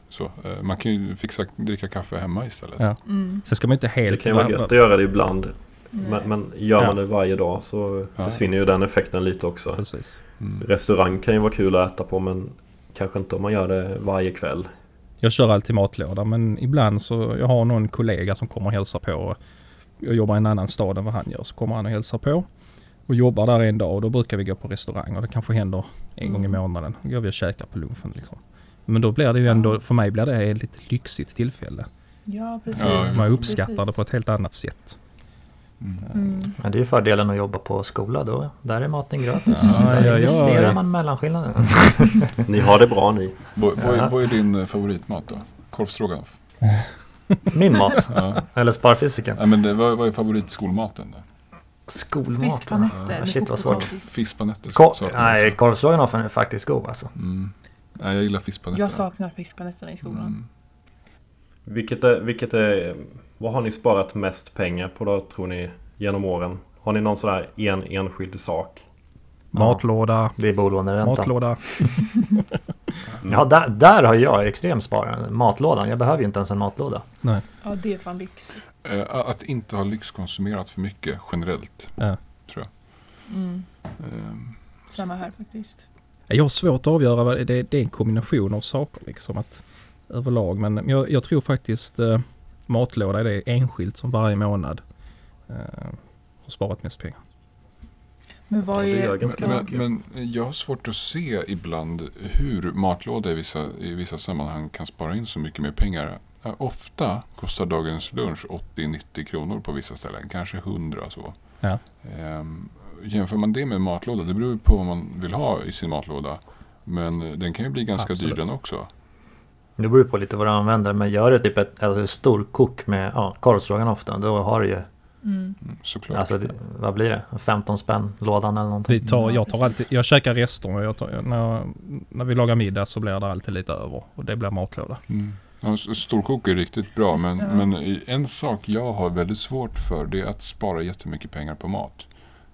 så, 0.08 0.24
eh, 0.24 0.62
man 0.62 0.76
kan 0.76 0.92
ju 0.94 1.16
fixa 1.16 1.44
dricka 1.56 1.88
kaffe 1.88 2.16
hemma 2.18 2.46
istället. 2.46 2.76
Ja. 2.80 2.96
Mm. 3.06 3.40
Sen 3.44 3.56
ska 3.56 3.66
man 3.68 3.74
inte 3.74 3.86
Det 3.86 4.00
helt... 4.00 4.22
kan 4.22 4.32
ju 4.32 4.36
vara 4.36 4.50
gött 4.50 4.60
att 4.60 4.72
göra 4.72 4.96
det 4.96 5.02
ibland. 5.02 5.46
Men, 5.90 6.28
men 6.28 6.52
gör 6.56 6.80
Ja. 6.82 6.86
man 6.86 6.96
det 6.96 7.04
varje 7.06 7.36
dag 7.36 7.62
så 7.62 8.06
Ja. 8.16 8.24
försvinner 8.24 8.58
ju 8.58 8.64
den 8.64 8.82
effekten 8.82 9.24
lite 9.24 9.46
också. 9.46 9.74
Precis. 9.76 10.22
Mm. 10.40 10.60
Restaurang 10.68 11.18
kan 11.20 11.34
ju 11.34 11.40
vara 11.40 11.52
kul 11.52 11.76
att 11.76 11.92
äta 11.92 12.04
på 12.04 12.18
men 12.20 12.50
kanske 12.94 13.18
inte 13.18 13.36
om 13.36 13.42
man 13.42 13.52
gör 13.52 13.68
det 13.68 13.98
varje 13.98 14.30
kväll. 14.30 14.68
Jag 15.20 15.32
kör 15.32 15.48
alltid 15.48 15.74
matlåda 15.74 16.24
men 16.24 16.58
ibland 16.58 17.02
så 17.02 17.36
jag 17.38 17.46
har 17.46 17.64
någon 17.64 17.88
kollega 17.88 18.34
som 18.34 18.48
kommer 18.48 18.66
och 18.66 18.72
hälsar 18.72 18.98
på. 18.98 19.36
Jag 20.00 20.14
jobbar 20.14 20.34
i 20.34 20.36
en 20.36 20.46
annan 20.46 20.68
stad 20.68 20.98
än 20.98 21.04
vad 21.04 21.14
han 21.14 21.24
gör 21.30 21.42
så 21.42 21.54
kommer 21.54 21.74
han 21.76 21.86
och 21.86 21.92
hälsar 21.92 22.18
på. 22.18 22.44
Och 23.06 23.14
jobbar 23.14 23.46
där 23.46 23.60
en 23.60 23.78
dag 23.78 23.94
och 23.94 24.00
då 24.00 24.08
brukar 24.10 24.36
vi 24.36 24.44
gå 24.44 24.54
på 24.54 24.68
restaurang 24.68 25.16
och 25.16 25.22
det 25.22 25.28
kanske 25.28 25.52
händer 25.52 25.84
en 26.14 26.32
gång 26.32 26.42
i 26.44 26.46
Mm. 26.46 26.60
månaden. 26.60 26.96
Då 27.02 27.08
går 27.10 27.20
vi 27.20 27.28
och 27.28 27.32
käkar 27.32 27.66
på 27.66 27.78
lunchen 27.78 28.12
liksom. 28.14 28.38
Men 28.84 29.02
då 29.02 29.12
blir 29.12 29.32
det 29.32 29.40
ju 29.40 29.48
ändå, 29.48 29.80
för 29.80 29.94
mig 29.94 30.10
blir 30.10 30.26
det 30.26 30.42
ett 30.44 30.62
lite 30.62 30.78
lyxigt 30.88 31.36
tillfälle. 31.36 31.84
Ja, 32.24 32.60
precis. 32.64 33.18
Man 33.18 33.32
uppskattar 33.32 33.74
Precis. 33.74 33.86
det 33.86 33.92
på 33.96 34.02
ett 34.02 34.10
helt 34.10 34.28
annat 34.28 34.54
sätt. 34.54 34.98
Mm. 35.80 36.52
Men 36.56 36.72
det 36.72 36.78
är 36.78 36.80
ju 36.80 36.86
fördelen 36.86 37.30
att 37.30 37.36
jobba 37.36 37.58
på 37.58 37.82
skola 37.82 38.24
då. 38.24 38.50
Där 38.62 38.80
är 38.80 38.88
maten 38.88 39.22
gratis. 39.22 39.60
Ja, 39.62 39.84
där 39.84 40.06
ja, 40.06 40.12
ja. 40.12 40.18
investerar 40.18 40.72
man 40.74 40.90
mellanskillnaden. 40.90 41.66
Ni 42.46 42.60
har 42.60 42.78
det 42.78 42.86
bra 42.86 43.12
ni. 43.12 43.34
Vad, 43.54 43.76
vad, 43.76 43.98
Ja. 43.98 44.04
är, 44.04 44.08
vad 44.10 44.22
är 44.22 44.26
din 44.26 44.54
eh, 44.54 44.66
favoritmat 44.66 45.24
då? 45.28 45.38
Korvstroganoff? 45.70 46.36
Min 47.54 47.72
mat. 47.78 48.10
Ja. 48.14 48.42
Eller 48.54 48.72
sparfysiken. 48.72 49.36
ja, 49.40 49.46
men 49.46 49.62
det, 49.62 49.74
vad, 49.74 49.98
vad 49.98 50.08
är 50.08 50.12
favoritskolmaten 50.12 51.10
då? 51.12 51.18
Skolmat. 51.86 52.42
Fiskpanetter 52.42 53.16
Ja, 53.20 53.26
shit 53.26 53.50
vad 53.50 53.58
svårt. 53.58 53.82
Fiskpanetter? 53.84 54.70
Ko- 54.70 54.94
nej, 55.12 55.52
korvstroganoffen 55.52 56.20
är 56.20 56.28
faktiskt 56.28 56.64
god 56.64 56.86
alltså. 56.86 57.08
Mm. 57.16 57.52
Nej, 57.92 58.14
jag 58.14 58.22
gillar 58.22 58.40
fiskpanetter. 58.40 58.82
Jag 58.82 58.92
saknar 58.92 59.30
fiskpanetterna 59.30 59.92
i 59.92 59.96
skolan. 59.96 60.18
Mm. 60.20 60.44
Vilket 61.64 62.04
är, 62.04 62.20
vilket 62.20 62.54
är, 62.54 62.96
vad 63.38 63.52
har 63.52 63.60
ni 63.60 63.70
sparat 63.70 64.14
mest 64.14 64.54
pengar 64.54 64.88
på 64.88 65.04
då 65.04 65.20
tror 65.20 65.46
ni 65.46 65.70
genom 65.96 66.24
åren? 66.24 66.58
Har 66.80 66.92
ni 66.92 67.00
någon 67.00 67.16
sån 67.16 67.30
här 67.30 67.48
en 67.56 67.82
enskild 67.82 68.40
sak? 68.40 68.84
Matlåda, 69.50 70.30
Det 70.36 70.48
är 70.48 70.52
bolåneräntan. 70.54 71.14
matlåda. 71.18 71.56
Ja, 73.32 73.44
där, 73.44 73.68
där 73.68 74.02
har 74.02 74.14
jag 74.14 74.46
extremt 74.46 74.82
sparande. 74.84 75.30
Matlådan. 75.30 75.88
Jag 75.88 75.98
behöver 75.98 76.18
ju 76.18 76.24
inte 76.24 76.38
ens 76.38 76.50
en 76.50 76.58
matlåda. 76.58 77.02
Nej. 77.20 77.40
Ja, 77.62 77.74
det 77.74 77.94
är 77.94 77.98
fan 77.98 78.18
lyx. 78.18 78.58
Eh, 78.82 79.02
Att 79.10 79.42
inte 79.42 79.76
ha 79.76 79.84
lyxkonsumerat 79.84 80.70
för 80.70 80.80
mycket 80.80 81.18
generellt. 81.32 81.88
Ja. 81.94 82.16
Tror 82.52 82.64
jag. 82.66 83.36
Mm. 83.36 83.64
Ehm, 83.84 84.54
Samma 84.90 85.14
här 85.14 85.32
faktiskt. 85.38 85.78
Jag 86.26 86.44
har 86.44 86.48
svårt 86.48 86.80
att 86.80 86.86
avgöra 86.86 87.24
vad 87.24 87.46
det, 87.46 87.62
det 87.62 87.74
är 87.78 87.82
en 87.82 87.88
kombination 87.88 88.54
av 88.54 88.60
saker 88.60 89.02
liksom 89.06 89.38
att 89.38 89.62
överlag. 90.08 90.58
Men 90.58 90.88
jag, 90.88 91.10
jag 91.10 91.22
tror 91.22 91.40
faktiskt 91.40 91.98
eh, 91.98 92.20
matlåda 92.68 93.20
är 93.20 93.24
det 93.24 93.42
enskilt 93.46 93.96
som 93.96 94.10
varje 94.10 94.36
månad 94.36 94.80
eh, 95.48 95.54
har 96.44 96.50
sparat 96.50 96.82
mest 96.82 96.98
pengar. 97.00 97.18
Men 98.48 98.64
vad 98.64 98.88
Ja, 98.88 98.96
är... 98.96 99.18
ja. 99.22 99.30
Men, 99.38 99.50
mycket. 99.58 99.78
men 99.78 100.02
jag 100.32 100.44
har 100.44 100.52
svårt 100.52 100.88
att 100.88 100.96
se 100.96 101.42
ibland 101.48 102.10
hur 102.20 102.72
matlåda 102.72 103.30
i 103.30 103.34
vissa, 103.34 103.66
i 103.80 103.94
vissa 103.94 104.18
sammanhang 104.18 104.68
kan 104.68 104.86
spara 104.86 105.16
in 105.16 105.26
så 105.26 105.38
mycket 105.38 105.58
mer 105.60 105.72
pengar. 105.72 106.18
Eh, 106.44 106.54
Ofta 106.58 107.22
kostar 107.36 107.66
dagens 107.66 108.12
lunch 108.12 108.46
80-90 108.76 109.24
kronor 109.24 109.60
på 109.60 109.72
vissa 109.72 109.96
ställen, 109.96 110.28
kanske 110.28 110.56
100 110.56 111.10
så. 111.10 111.32
Ja. 111.60 111.78
Ehm, 112.18 112.68
jämför 113.04 113.36
man 113.36 113.52
det 113.52 113.66
med 113.66 113.80
matlåda, 113.80 114.22
det 114.24 114.34
beror 114.34 114.56
på 114.56 114.76
vad 114.76 114.86
man 114.86 115.08
vill 115.16 115.32
ha 115.34 115.62
i 115.62 115.72
sin 115.72 115.90
matlåda. 115.90 116.38
Men 116.84 117.38
den 117.38 117.52
kan 117.52 117.64
ju 117.64 117.70
bli 117.70 117.84
ganska 117.84 118.12
Absolut. 118.12 118.36
dyr 118.36 118.42
den 118.44 118.50
också. 118.54 118.86
Det 119.82 119.88
beror 119.88 120.04
på 120.04 120.16
lite 120.16 120.36
vad 120.36 120.46
du 120.46 120.50
använder. 120.50 120.92
Men 120.92 121.10
gör 121.10 121.30
det 121.30 121.38
typ 121.38 121.58
ett 121.58 121.82
alltså, 121.82 122.06
stor 122.06 122.44
kok 122.44 122.86
med 122.86 123.12
ja, 123.14 123.34
korvstroganoff 123.40 124.04
då. 124.04 124.16
Då 124.16 124.38
har 124.38 124.60
du 124.60 124.68
ju, 124.68 124.78
Mm. 125.24 125.54
Mm, 125.62 125.76
såklart. 125.82 126.18
alltså 126.18 126.40
vad 126.78 126.94
blir 126.94 127.10
det? 127.10 127.38
15 127.38 127.78
spänn 127.78 128.12
lådan 128.18 128.56
eller 128.56 128.68
någonting. 128.68 128.92
Vi 128.92 129.06
tar, 129.06 129.30
Ja, 129.30 129.34
jag 129.34 129.48
tar 129.48 129.64
alltid, 129.64 129.86
jag 129.88 130.04
käkar 130.04 130.34
rester 130.34 130.74
och 130.74 130.84
jag 130.84 130.96
tar, 130.96 131.22
när, 131.22 131.62
när 132.08 132.24
vi 132.24 132.34
lagar 132.34 132.54
middag 132.54 132.86
så 132.86 133.00
blir 133.00 133.20
det 133.20 133.26
alltid 133.30 133.54
lite 133.54 133.72
över 133.72 134.02
och 134.14 134.24
det 134.24 134.36
blir 134.36 134.50
matlåda. 134.50 134.96
Mm. 135.06 135.32
Ja, 135.60 135.76
storkok 135.76 136.48
är 136.48 136.54
riktigt 136.54 136.94
bra 136.94 137.16
men, 137.16 137.36
men 137.36 137.98
en 138.06 138.26
sak 138.26 138.60
jag 138.68 138.92
har 138.92 139.10
väldigt 139.10 139.38
svårt 139.38 139.78
för 139.88 140.06
det 140.06 140.20
är 140.20 140.26
att 140.26 140.42
spara 140.42 140.82
jättemycket 140.82 141.30
pengar 141.30 141.54
på 141.54 141.68
mat. 141.68 142.06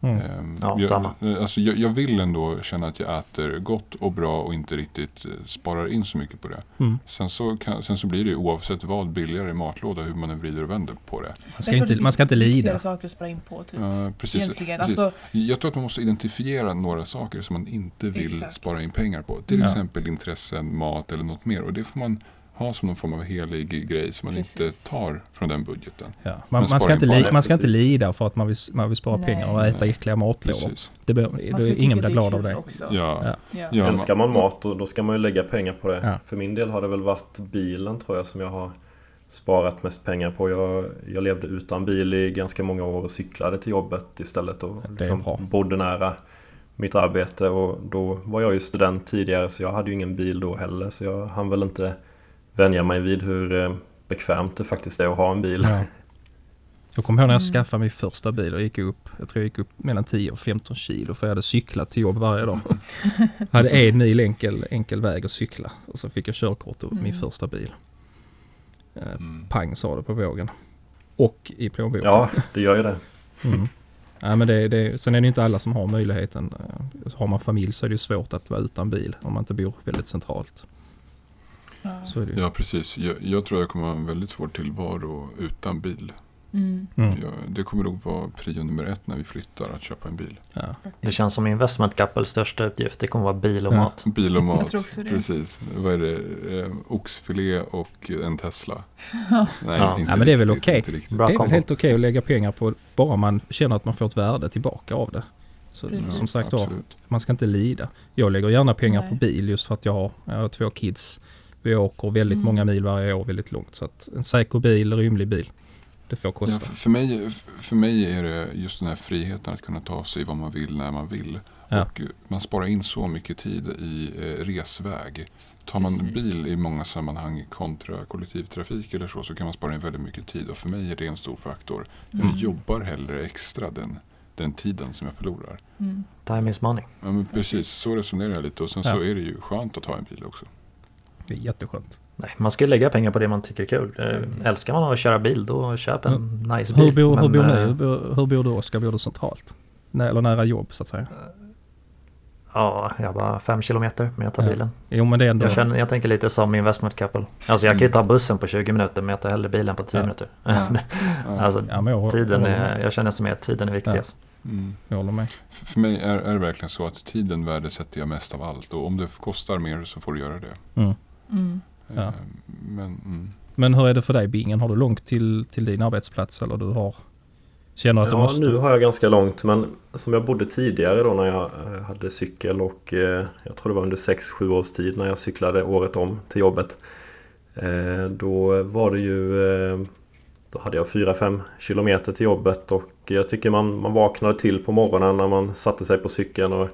Mm. 0.04 0.16
Ehm, 0.38 0.56
Ja, 0.62 0.76
jag, 0.80 0.88
samma. 0.88 1.14
Alltså 1.40 1.60
jag, 1.60 1.76
jag 1.78 1.88
vill 1.88 2.20
ändå 2.20 2.60
känna 2.62 2.86
att 2.86 3.00
jag 3.00 3.18
äter 3.18 3.58
gott 3.58 3.94
och 3.94 4.12
bra 4.12 4.40
och 4.42 4.54
inte 4.54 4.76
riktigt 4.76 5.24
eh, 5.24 5.30
sparar 5.46 5.92
in 5.92 6.04
så 6.04 6.18
mycket 6.18 6.40
på 6.40 6.48
det. 6.48 6.62
Mm. 6.78 6.98
Sen 7.06 7.30
så, 7.30 7.56
kan, 7.56 7.82
sen 7.82 7.98
så 7.98 8.06
blir 8.06 8.24
det 8.24 8.30
ju 8.30 8.36
oavsett 8.36 8.84
vad 8.84 9.08
billigare 9.08 9.50
i 9.50 9.52
matlåda 9.52 10.02
hur 10.02 10.14
man 10.14 10.30
än 10.30 10.40
vrider 10.40 10.62
och 10.62 10.70
vänder 10.70 10.94
på 11.06 11.20
det. 11.20 11.34
Man 11.54 11.62
ska 11.62 11.76
inte, 11.76 11.94
det 11.94 12.00
man 12.02 12.12
ska 12.12 12.22
inte 12.22 12.34
lida. 12.34 12.54
viktigare 12.56 12.78
saker 12.78 13.06
att 13.06 13.12
spara 13.12 13.28
in 13.28 13.40
på 13.48 13.62
typ. 13.64 13.80
Ja, 13.80 14.12
precis. 14.18 14.42
Egentligen. 14.42 14.78
precis. 14.80 14.98
Alltså, 14.98 15.18
Jag 15.32 15.60
tror 15.60 15.68
att 15.70 15.74
man 15.74 15.82
måste 15.82 16.00
identifiera 16.00 16.74
några 16.74 17.04
saker 17.04 17.40
som 17.40 17.54
man 17.54 17.66
inte 17.68 18.10
vill 18.10 18.26
Exakt. 18.34 18.54
spara 18.54 18.82
in 18.82 18.90
pengar 18.90 19.22
på. 19.22 19.40
Till 19.46 19.58
Ja. 19.60 19.64
exempel 19.66 20.06
intressen, 20.08 20.76
mat 20.76 21.12
eller 21.12 21.24
något 21.24 21.44
mer. 21.44 21.62
Och 21.62 21.72
det 21.72 21.84
får 21.84 21.98
man 22.00 22.20
ha 22.54 22.72
som 22.72 22.86
någon 22.86 22.96
form 22.96 23.12
av 23.12 23.22
helig 23.22 23.88
grej 23.88 24.12
som 24.12 24.26
man 24.26 24.34
Precis. 24.34 24.60
inte 24.60 24.90
tar 24.90 25.22
från 25.32 25.48
den 25.48 25.64
budgeten. 25.64 26.12
Ja. 26.22 26.32
Man, 26.48 26.66
man, 26.70 26.80
ska 26.80 26.92
inte 26.92 27.06
li, 27.06 27.26
man 27.32 27.42
ska 27.42 27.54
inte 27.54 27.66
lida 27.66 28.12
för 28.12 28.26
att 28.26 28.36
man 28.36 28.46
vill, 28.46 28.56
man 28.72 28.88
vill 28.88 28.96
spara 28.96 29.16
Nej. 29.16 29.26
pengar 29.26 29.52
och 29.52 29.66
äta 29.66 29.78
Nej. 29.80 29.90
äckliga 29.90 30.16
matlådor. 30.16 30.70
Det 31.04 31.14
blir, 31.14 31.82
ingen 31.82 31.98
blir 31.98 32.10
glad 32.10 32.34
av 32.34 32.42
det. 32.42 32.54
Också. 32.54 32.84
Ja. 32.90 33.20
Ja. 33.24 33.36
Ja. 33.50 33.68
Ja, 33.72 33.86
Älskar 33.86 34.14
man 34.14 34.30
mat 34.30 34.64
och 34.64 34.76
då 34.76 34.86
ska 34.86 35.02
man 35.02 35.16
ju 35.16 35.22
lägga 35.22 35.42
pengar 35.42 35.72
på 35.72 35.88
det. 35.88 36.00
Ja. 36.02 36.18
För 36.26 36.36
min 36.36 36.54
del 36.54 36.70
har 36.70 36.82
det 36.82 36.88
väl 36.88 37.02
varit 37.02 37.38
bilen 37.38 38.00
tror 38.00 38.16
jag 38.16 38.26
som 38.26 38.40
jag 38.40 38.48
har 38.48 38.70
sparat 39.28 39.82
mest 39.82 40.04
pengar 40.04 40.30
på. 40.30 40.50
Jag, 40.50 40.84
jag 41.14 41.24
levde 41.24 41.46
utan 41.46 41.84
bil 41.84 42.14
i 42.14 42.30
ganska 42.30 42.62
många 42.62 42.84
år 42.84 43.02
och 43.02 43.10
cyklade 43.10 43.58
till 43.58 43.70
jobbet 43.70 44.20
istället 44.20 44.62
och 44.62 44.82
liksom 44.98 45.22
bodde 45.38 45.76
nära 45.76 46.12
mitt 46.76 46.94
arbete 46.94 47.48
och 47.48 47.78
då 47.90 48.18
var 48.24 48.40
jag 48.40 48.54
ju 48.54 48.60
student 48.60 49.06
tidigare 49.06 49.48
så 49.48 49.62
jag 49.62 49.72
hade 49.72 49.90
ju 49.90 49.94
ingen 49.94 50.16
bil 50.16 50.40
då 50.40 50.56
heller 50.56 50.90
så 50.90 51.04
jag 51.04 51.26
hann 51.26 51.50
väl 51.50 51.62
inte 51.62 51.94
vänja 52.54 52.82
mig 52.82 53.00
vid 53.00 53.22
hur 53.22 53.52
eh, 53.64 53.74
bekvämt 54.08 54.56
det 54.56 54.64
faktiskt 54.64 55.00
är 55.00 55.06
att 55.06 55.16
ha 55.16 55.32
en 55.32 55.42
bil. 55.42 55.62
Ja. 55.62 55.80
Jag 56.96 57.04
kommer 57.04 57.22
ihåg 57.22 57.28
när 57.28 57.34
jag 57.34 57.42
Mm. 57.42 57.52
skaffade 57.52 57.80
min 57.80 57.90
första 57.90 58.32
bil 58.32 58.54
och 58.54 58.62
gick 58.62 58.78
upp, 58.78 59.08
jag 59.18 59.28
tror 59.28 59.40
jag 59.42 59.44
gick 59.44 59.58
upp 59.58 59.68
mellan 59.76 60.04
10 60.04 60.30
och 60.30 60.38
15 60.38 60.76
kilo 60.76 61.14
för 61.14 61.26
jag 61.26 61.30
hade 61.30 61.42
cyklat 61.42 61.90
till 61.90 62.02
jobb 62.02 62.16
varje 62.16 62.44
dag. 62.46 62.60
Jag 63.38 63.46
hade 63.50 63.68
en 63.68 63.98
mil 63.98 64.20
enkel, 64.20 64.66
enkel 64.70 65.00
väg 65.00 65.24
att 65.24 65.30
cykla 65.30 65.72
och 65.86 65.98
så 65.98 66.08
fick 66.10 66.28
jag 66.28 66.34
körkort 66.34 66.82
och 66.82 66.92
min 66.92 67.04
Mm. 67.06 67.20
första 67.20 67.46
bil. 67.46 67.72
Eh, 68.94 69.02
Mm. 69.18 69.46
Pang 69.48 69.76
sa 69.76 69.96
det 69.96 70.02
på 70.02 70.12
vågen. 70.14 70.50
Och 71.16 71.52
i 71.56 71.68
plånboken. 71.70 72.10
Ja, 72.10 72.30
det 72.54 72.60
gör 72.60 72.76
ju 72.76 72.82
det. 72.82 72.96
Mm. 73.44 73.68
Ja, 74.20 74.36
men 74.36 74.48
det, 74.48 74.68
det, 74.68 75.00
sen 75.00 75.14
är 75.14 75.20
det 75.20 75.26
inte 75.26 75.44
alla 75.44 75.58
som 75.58 75.72
har 75.72 75.86
möjligheten. 75.86 76.54
Eh, 76.58 77.12
Har 77.14 77.26
man 77.26 77.40
familj 77.40 77.72
så 77.72 77.86
är 77.86 77.88
det 77.90 77.94
ju 77.94 77.98
svårt 77.98 78.32
att 78.32 78.50
vara 78.50 78.60
utan 78.60 78.90
bil 78.90 79.16
om 79.22 79.32
man 79.32 79.40
inte 79.40 79.54
bor 79.54 79.72
väldigt 79.84 80.06
centralt. 80.06 80.64
Ja. 81.84 82.06
Så 82.06 82.20
är 82.20 82.26
det 82.26 82.32
ju. 82.32 82.40
Ja, 82.40 82.50
precis. 82.50 82.98
Jag, 82.98 83.16
jag 83.20 83.44
tror 83.46 83.60
jag 83.60 83.68
kommer 83.68 83.86
ha 83.86 83.92
en 83.94 84.06
väldigt 84.06 84.30
svår 84.30 84.48
tillvaro 84.48 85.30
utan 85.38 85.80
bil. 85.80 86.12
Mm. 86.52 86.86
Mm. 86.96 87.10
Jag, 87.22 87.32
det 87.48 87.62
kommer 87.62 87.84
nog 87.84 88.00
vara 88.04 88.28
prio 88.28 88.64
nummer 88.64 88.84
ett 88.84 89.06
när 89.06 89.16
vi 89.16 89.24
flyttar, 89.24 89.68
att 89.74 89.82
köpa 89.82 90.08
en 90.08 90.16
bil. 90.16 90.40
Ja. 90.52 90.62
Det 91.00 91.12
känns 91.12 91.34
som 91.34 91.46
investment 91.46 91.96
couples 91.96 92.28
största 92.28 92.64
uppgift. 92.66 92.98
Det 92.98 93.06
kommer 93.06 93.24
vara 93.24 93.34
bil 93.34 93.66
och 93.66 93.74
Ja. 93.74 93.76
mat. 93.78 94.04
Bil 94.06 94.36
och 94.36 94.44
mat, 94.44 94.70
precis. 95.08 95.60
Vad 95.76 95.92
är 95.94 95.98
det? 95.98 96.60
Eh, 96.60 96.72
oxfilé 96.88 97.60
och 97.60 98.10
en 98.24 98.38
Tesla. 98.38 98.84
Nej, 99.30 99.46
Ja. 99.66 99.98
inte 99.98 100.10
Ja, 100.12 100.16
men 100.16 100.26
det 100.26 100.32
är 100.32 100.36
väl 100.36 100.48
riktigt, 100.48 100.62
okej. 100.62 100.76
inte 100.76 100.90
riktigt. 100.90 101.16
Bra 101.18 101.26
det 101.26 101.34
är 101.34 101.38
väl 101.38 101.50
helt 101.50 101.70
okej 101.70 101.94
att 101.94 102.00
lägga 102.00 102.22
pengar 102.22 102.52
på 102.52 102.74
bara 102.96 103.16
man 103.16 103.40
känner 103.50 103.76
att 103.76 103.84
man 103.84 103.94
får 103.94 104.06
ett 104.06 104.16
värde 104.16 104.48
tillbaka 104.48 104.94
av 104.94 105.10
det. 105.12 105.22
Så, 105.72 105.88
Precis. 105.88 106.14
som 106.14 106.26
sagt 106.26 106.52
var, 106.52 106.68
man 107.08 107.20
ska 107.20 107.32
inte 107.32 107.46
lida. 107.46 107.88
Jag 108.14 108.32
lägger 108.32 108.48
gärna 108.48 108.74
pengar 108.74 109.00
Nej. 109.00 109.10
på 109.10 109.14
bil 109.16 109.48
just 109.48 109.64
för 109.66 109.74
att 109.74 109.84
jag 109.84 109.92
har, 109.92 110.10
jag 110.24 110.34
har 110.34 110.48
två 110.48 110.70
kids. 110.70 111.20
Vi 111.64 111.74
åker 111.74 112.10
väldigt 112.10 112.36
Mm. 112.36 112.44
många 112.46 112.64
mil 112.64 112.84
varje 112.84 113.12
år 113.12 113.24
väldigt 113.24 113.52
långt. 113.52 113.74
Så 113.74 113.84
att 113.84 114.08
en 114.16 114.24
säker 114.24 114.58
bil, 114.58 114.92
rymlig 114.92 115.28
bil, 115.28 115.50
det 116.08 116.16
får 116.16 116.28
Ja, 116.28 116.32
kosta. 116.32 116.58
för, 116.66 116.74
för, 116.74 116.90
mig, 116.90 117.30
för 117.60 117.76
mig 117.76 118.12
är 118.12 118.22
det 118.22 118.48
just 118.54 118.78
den 118.80 118.88
här 118.88 118.96
friheten 118.96 119.54
att 119.54 119.62
kunna 119.62 119.80
ta 119.80 120.04
sig 120.04 120.24
vad 120.24 120.36
man 120.36 120.50
vill 120.50 120.76
när 120.76 120.90
man 120.90 121.08
vill. 121.08 121.38
Ja. 121.68 121.82
Och 121.82 122.00
man 122.28 122.40
sparar 122.40 122.66
in 122.66 122.82
så 122.82 123.06
mycket 123.08 123.38
tid 123.38 123.66
i 123.78 124.10
eh, 124.18 124.44
resväg. 124.44 125.26
Tar 125.64 125.80
man 125.80 125.98
Precis. 125.98 126.34
bil 126.34 126.46
i 126.46 126.56
många 126.56 126.84
sammanhang 126.84 127.44
kontra 127.50 128.04
kollektivtrafik 128.04 128.94
eller 128.94 129.06
så, 129.08 129.22
så 129.22 129.34
kan 129.34 129.44
man 129.46 129.54
spara 129.54 129.74
in 129.74 129.80
väldigt 129.80 130.00
mycket 130.02 130.26
tid. 130.26 130.48
Och 130.50 130.56
för 130.56 130.68
mig 130.68 130.92
är 130.92 130.96
det 130.96 131.06
en 131.06 131.16
stor 131.16 131.36
faktor. 131.36 131.86
Jag 132.10 132.20
Mm. 132.24 132.36
jobbar 132.36 132.80
hellre 132.80 133.22
extra 133.24 133.70
den, 133.70 133.98
den 134.34 134.52
tiden 134.52 134.92
som 134.94 135.06
jag 135.06 135.16
förlorar. 135.16 135.60
Mm. 135.78 136.04
Time 136.24 136.50
is 136.50 136.60
money. 136.60 136.84
Ja, 137.00 137.12
men 137.12 137.26
precis, 137.26 137.68
så 137.68 137.96
resonerar 137.96 138.32
jag 138.34 138.42
lite. 138.42 138.62
Och 138.62 138.70
sen 138.70 138.82
Ja. 138.86 138.94
så 138.94 139.02
är 139.02 139.14
det 139.14 139.20
ju 139.20 139.40
skönt 139.40 139.76
att 139.76 139.84
ha 139.84 139.98
en 139.98 140.04
bil 140.10 140.24
också. 140.24 140.46
Det 141.26 141.34
är 141.34 141.38
jätteskönt. 141.38 141.98
Nej, 142.16 142.30
man 142.36 142.50
ska 142.50 142.64
ju 142.64 142.70
lägga 142.70 142.90
pengar 142.90 143.10
på 143.10 143.18
det 143.18 143.28
man 143.28 143.42
tycker 143.42 143.62
är 143.62 143.66
kul. 143.66 143.94
Eh, 143.98 144.48
Älskar 144.48 144.72
man 144.72 144.92
att 144.92 144.98
köra 144.98 145.18
bil, 145.18 145.46
då 145.46 145.76
köp 145.76 146.04
en 146.04 146.42
nice 146.56 146.74
bil. 146.74 146.84
Hur 146.84 146.92
bor, 146.92 147.16
hur 147.16 147.28
bor 147.28 147.42
ni? 147.42 147.52
eh, 147.52 147.58
Hur 147.58 147.74
bor, 147.74 148.14
hur 148.16 148.26
bor 148.26 148.44
du 148.44 148.50
Oskar? 148.50 148.80
Bor 148.80 148.92
du 148.92 148.98
centralt? 148.98 149.54
Nej, 149.90 150.08
eller 150.08 150.20
nära 150.20 150.44
jobb 150.44 150.66
så 150.70 150.82
att 150.82 150.86
säga? 150.86 151.06
Ja, 152.54 152.92
jag 152.98 153.14
bara 153.14 153.40
fem 153.40 153.62
kilometer, 153.62 154.10
men 154.16 154.24
jag 154.24 154.34
tar 154.34 154.42
Ja. 154.42 154.50
bilen. 154.50 154.70
Jo 154.90 155.04
men 155.04 155.18
det 155.18 155.24
är 155.24 155.30
ändå... 155.30 155.44
Jag, 155.44 155.52
känner, 155.52 155.76
jag 155.76 155.88
tänker 155.88 156.08
lite 156.08 156.30
som 156.30 156.54
investment 156.54 156.96
couple. 156.96 157.24
Alltså 157.48 157.66
jag 157.66 157.78
kan 157.78 157.86
ju 157.86 157.92
ta 157.92 158.02
bussen 158.02 158.38
på 158.38 158.46
20 158.46 158.72
minuter, 158.72 159.02
men 159.02 159.08
jag 159.08 159.20
tar 159.20 159.30
hellre 159.30 159.48
bilen 159.48 159.76
på 159.76 159.82
10 159.82 159.98
Ja. 160.00 160.02
minuter. 160.02 160.28
Ja. 160.44 160.66
alltså, 161.38 161.64
ja, 161.68 161.90
jag, 161.90 162.12
tiden 162.12 162.40
håller 162.40 162.54
är, 162.54 162.58
med. 162.74 162.84
jag 162.84 162.92
känner 162.92 163.10
som 163.10 163.26
att 163.26 163.40
tiden 163.40 163.68
är 163.68 163.72
viktigast. 163.72 164.16
Mm. 164.44 164.76
Jag 164.88 164.96
håller 164.96 165.12
med. 165.12 165.26
För 165.50 165.66
för 165.66 165.80
mig 165.80 165.96
är, 166.00 166.18
är 166.18 166.32
det 166.32 166.38
verkligen 166.38 166.68
så 166.68 166.86
att 166.86 167.04
tiden 167.04 167.44
värdesätter 167.44 167.98
jag 167.98 168.08
mest 168.08 168.34
av 168.34 168.42
allt. 168.42 168.72
Och 168.72 168.86
om 168.86 168.96
det 168.96 169.06
kostar 169.20 169.58
mer 169.58 169.84
så 169.84 170.00
får 170.00 170.12
du 170.14 170.20
göra 170.20 170.34
det. 170.38 170.80
Mm. 170.80 170.94
Mm. 171.32 171.60
Ja. 171.96 172.02
Eh, 172.02 172.10
Men, 172.68 172.84
mm. 173.04 173.28
Men 173.54 173.74
hur 173.74 173.88
är 173.88 173.94
det 173.94 174.02
för 174.02 174.12
dig 174.12 174.28
Bingen? 174.28 174.60
Har 174.60 174.68
du 174.68 174.76
långt 174.76 175.04
till, 175.04 175.44
till 175.50 175.64
din 175.64 175.82
arbetsplats 175.82 176.42
eller 176.42 176.56
du 176.56 176.64
har... 176.66 176.94
Känner 177.74 178.02
att 178.02 178.10
du 178.10 178.16
Ja, 178.16 178.22
måste... 178.22 178.40
nu 178.40 178.56
har 178.56 178.70
jag 178.70 178.80
ganska 178.80 179.08
långt 179.08 179.44
men 179.44 179.66
som 179.94 180.12
jag 180.12 180.24
bodde 180.24 180.46
tidigare 180.46 181.02
då 181.02 181.14
när 181.14 181.24
jag 181.24 181.50
eh, 181.74 181.82
hade 181.82 182.10
cykel 182.10 182.60
och 182.60 182.94
eh, 182.94 183.24
jag 183.44 183.56
tror 183.56 183.68
det 183.70 183.74
var 183.74 183.82
under 183.82 183.96
6-7 183.96 184.50
års 184.52 184.70
tid 184.70 184.98
när 184.98 185.06
jag 185.06 185.18
cyklade 185.18 185.62
året 185.62 185.96
om 185.96 186.20
till 186.28 186.40
jobbet. 186.40 186.76
Eh, 187.54 188.04
Då 188.10 188.62
var 188.62 188.90
det 188.90 188.98
ju 188.98 189.44
eh, 189.72 189.80
Då 190.50 190.58
hade 190.58 190.76
jag 190.76 190.86
4-5 190.86 191.40
kilometer 191.58 192.12
till 192.12 192.24
jobbet 192.24 192.72
och 192.72 192.90
jag 193.06 193.28
tycker 193.28 193.50
man, 193.50 193.80
man 193.80 193.92
vaknade 193.92 194.38
till 194.38 194.64
på 194.64 194.72
morgonen 194.72 195.16
när 195.16 195.28
man 195.28 195.54
satte 195.54 195.84
sig 195.84 195.98
på 195.98 196.08
cykeln 196.08 196.52
och 196.52 196.68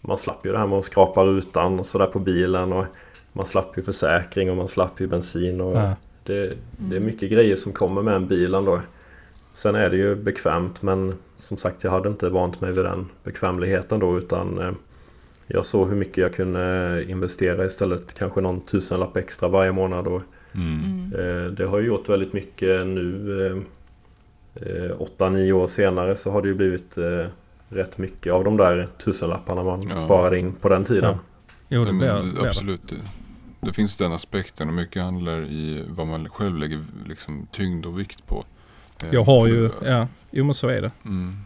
man 0.00 0.18
slapp 0.18 0.46
ju 0.46 0.52
det 0.52 0.58
här 0.58 0.66
med 0.66 0.78
att 0.78 0.84
skrapa 0.84 1.24
rutan 1.24 1.78
och 1.80 1.86
sådär 1.86 2.06
på 2.06 2.18
bilen 2.18 2.72
och 2.72 2.84
man 3.32 3.46
slapp 3.46 3.78
ju 3.78 3.82
försäkring 3.82 4.50
och 4.50 4.56
man 4.56 4.68
slapp 4.68 5.00
ju 5.00 5.06
bensin 5.06 5.60
och 5.60 5.76
Ja. 5.76 5.96
det, 6.24 6.52
det 6.78 6.96
är 6.96 7.00
mycket 7.00 7.30
grejer 7.30 7.56
som 7.56 7.72
kommer 7.72 8.02
med 8.02 8.14
en 8.14 8.26
bil 8.26 8.54
ändå. 8.54 8.80
Sen 9.52 9.74
är 9.74 9.90
det 9.90 9.96
ju 9.96 10.14
bekvämt 10.14 10.82
men 10.82 11.14
som 11.36 11.56
sagt 11.56 11.84
jag 11.84 11.90
hade 11.90 12.08
inte 12.08 12.28
vant 12.28 12.60
mig 12.60 12.72
vid 12.72 12.84
den 12.84 13.08
bekvämligheten 13.24 13.98
då 14.00 14.18
utan 14.18 14.58
eh, 14.58 14.72
jag 15.46 15.66
såg 15.66 15.88
hur 15.88 15.96
mycket 15.96 16.16
jag 16.16 16.34
kunde 16.34 17.04
investera 17.08 17.64
istället. 17.64 18.14
Kanske 18.14 18.40
någon 18.40 18.60
tusenlapp 18.60 19.16
extra 19.16 19.48
varje 19.48 19.72
månad. 19.72 20.06
Och, 20.06 20.22
Mm. 20.54 20.78
Mm. 21.14 21.44
eh, 21.46 21.52
det 21.52 21.64
har 21.66 21.78
ju 21.78 21.86
gjort 21.86 22.08
väldigt 22.08 22.32
mycket 22.32 22.86
nu. 22.86 23.46
Eh, 23.46 24.66
eh, 24.84 24.90
8-9 25.18 25.52
år 25.52 25.66
senare 25.66 26.16
så 26.16 26.30
har 26.30 26.42
det 26.42 26.48
ju 26.48 26.54
blivit 26.54 26.98
eh, 26.98 27.26
rätt 27.68 27.98
mycket 27.98 28.32
av 28.32 28.44
de 28.44 28.56
där 28.56 28.88
tusenlapparna 29.04 29.62
man 29.62 29.82
Ja. 29.88 29.96
sparade 29.96 30.38
in 30.38 30.52
på 30.52 30.68
den 30.68 30.84
tiden. 30.84 31.10
Ja. 31.10 31.18
Jo 31.72 31.84
det 31.84 31.92
blir, 31.92 32.12
men 32.12 32.34
blir 32.34 32.46
absolut. 32.46 32.88
Det, 32.88 32.96
det 33.60 33.72
finns 33.72 33.96
den 33.96 34.12
aspekten 34.12 34.68
och 34.68 34.74
mycket 34.74 35.02
handlar 35.02 35.42
i 35.42 35.84
vad 35.88 36.06
man 36.06 36.28
själv 36.28 36.56
lägger 36.56 36.84
liksom, 37.06 37.46
tyngd 37.52 37.86
och 37.86 37.98
vikt 37.98 38.26
på. 38.26 38.44
Eh, 39.04 39.08
Jag 39.14 39.24
har 39.24 39.46
ju... 39.48 39.68
för- 39.68 39.90
Ja, 39.90 40.08
jo 40.30 40.44
men 40.44 40.54
så 40.54 40.68
är 40.68 40.82
det. 40.82 40.90
Mm. 41.04 41.36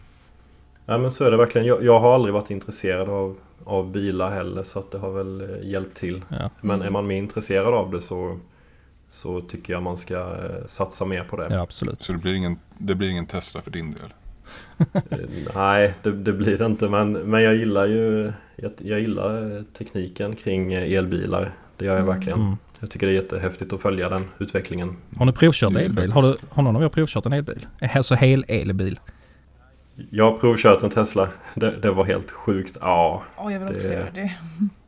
Ja 0.85 0.97
men 0.97 1.11
så 1.11 1.23
är 1.25 1.31
det 1.31 1.37
verkligen. 1.37 1.67
Jag, 1.67 1.83
jag 1.83 1.99
har 1.99 2.15
aldrig 2.15 2.33
varit 2.33 2.49
intresserad 2.51 3.09
av, 3.09 3.37
av 3.63 3.91
bilar 3.91 4.31
heller 4.31 4.63
så 4.63 4.79
att 4.79 4.91
det 4.91 4.97
har 4.97 5.11
väl 5.11 5.41
eh, 5.41 5.69
hjälpt 5.69 5.97
till. 5.97 6.21
Ja. 6.29 6.49
Men 6.61 6.81
är 6.81 6.89
man 6.89 7.07
mer 7.07 7.15
intresserad 7.17 7.73
av 7.73 7.91
det 7.91 8.01
så, 8.01 8.39
så 9.07 9.41
tycker 9.41 9.73
jag 9.73 9.83
man 9.83 9.97
ska 9.97 10.15
eh, 10.17 10.65
satsa 10.67 11.05
mer 11.05 11.23
på 11.23 11.37
det. 11.37 11.47
ja 11.53 11.61
absolut. 11.61 12.03
Så 12.03 12.11
det 12.13 12.19
blir, 12.19 12.33
ingen, 12.33 12.59
det 12.77 12.95
blir 12.95 13.09
ingen 13.09 13.25
Tesla 13.25 13.61
för 13.61 13.71
din 13.71 13.91
del? 13.91 14.13
Eh, 14.93 15.01
Nej, 15.55 15.93
det, 16.03 16.11
det 16.11 16.33
blir 16.33 16.57
det 16.57 16.65
inte. 16.65 16.89
Men, 16.89 17.11
men 17.11 17.43
jag 17.43 17.55
gillar 17.55 17.85
ju 17.85 18.31
jag, 18.55 18.71
jag 18.77 18.99
gillar 18.99 19.57
eh, 19.57 19.63
tekniken 19.77 20.35
kring 20.35 20.73
eh, 20.73 20.93
elbilar. 20.97 21.51
Det 21.77 21.85
gör 21.85 21.93
jag 21.93 22.01
Mm. 22.03 22.15
verkligen. 22.15 22.39
Mm. 22.41 22.55
Jag 22.79 22.91
tycker 22.91 23.07
det 23.07 23.13
är 23.13 23.15
jättehäftigt 23.15 23.73
att 23.73 23.81
följa 23.81 24.09
den 24.09 24.21
utvecklingen. 24.39 24.95
Har 25.17 25.25
ni 25.25 25.31
provkört 25.31 25.75
elbil? 25.75 26.11
Har, 26.11 26.21
du, 26.21 26.35
har 26.49 26.63
någon 26.63 26.75
av 26.75 26.83
er 26.83 26.89
provkört 26.89 27.25
en 27.25 27.33
elbil? 27.33 27.67
Alltså 27.95 28.15
hel 28.15 28.45
elbil? 28.47 28.99
Jag 30.09 30.31
har 30.31 30.37
provkört 30.37 30.83
en 30.83 30.89
Tesla. 30.89 31.29
Det, 31.55 31.71
det 31.81 31.91
var 31.91 32.05
helt 32.05 32.31
sjukt. 32.31 32.77
Ja, 32.81 33.23
Ja, 33.37 33.51
jag 33.51 33.59
vill 33.59 33.75
också 33.75 33.87
Det- 33.87 33.93
göra 33.93 34.07
det. 34.13 34.31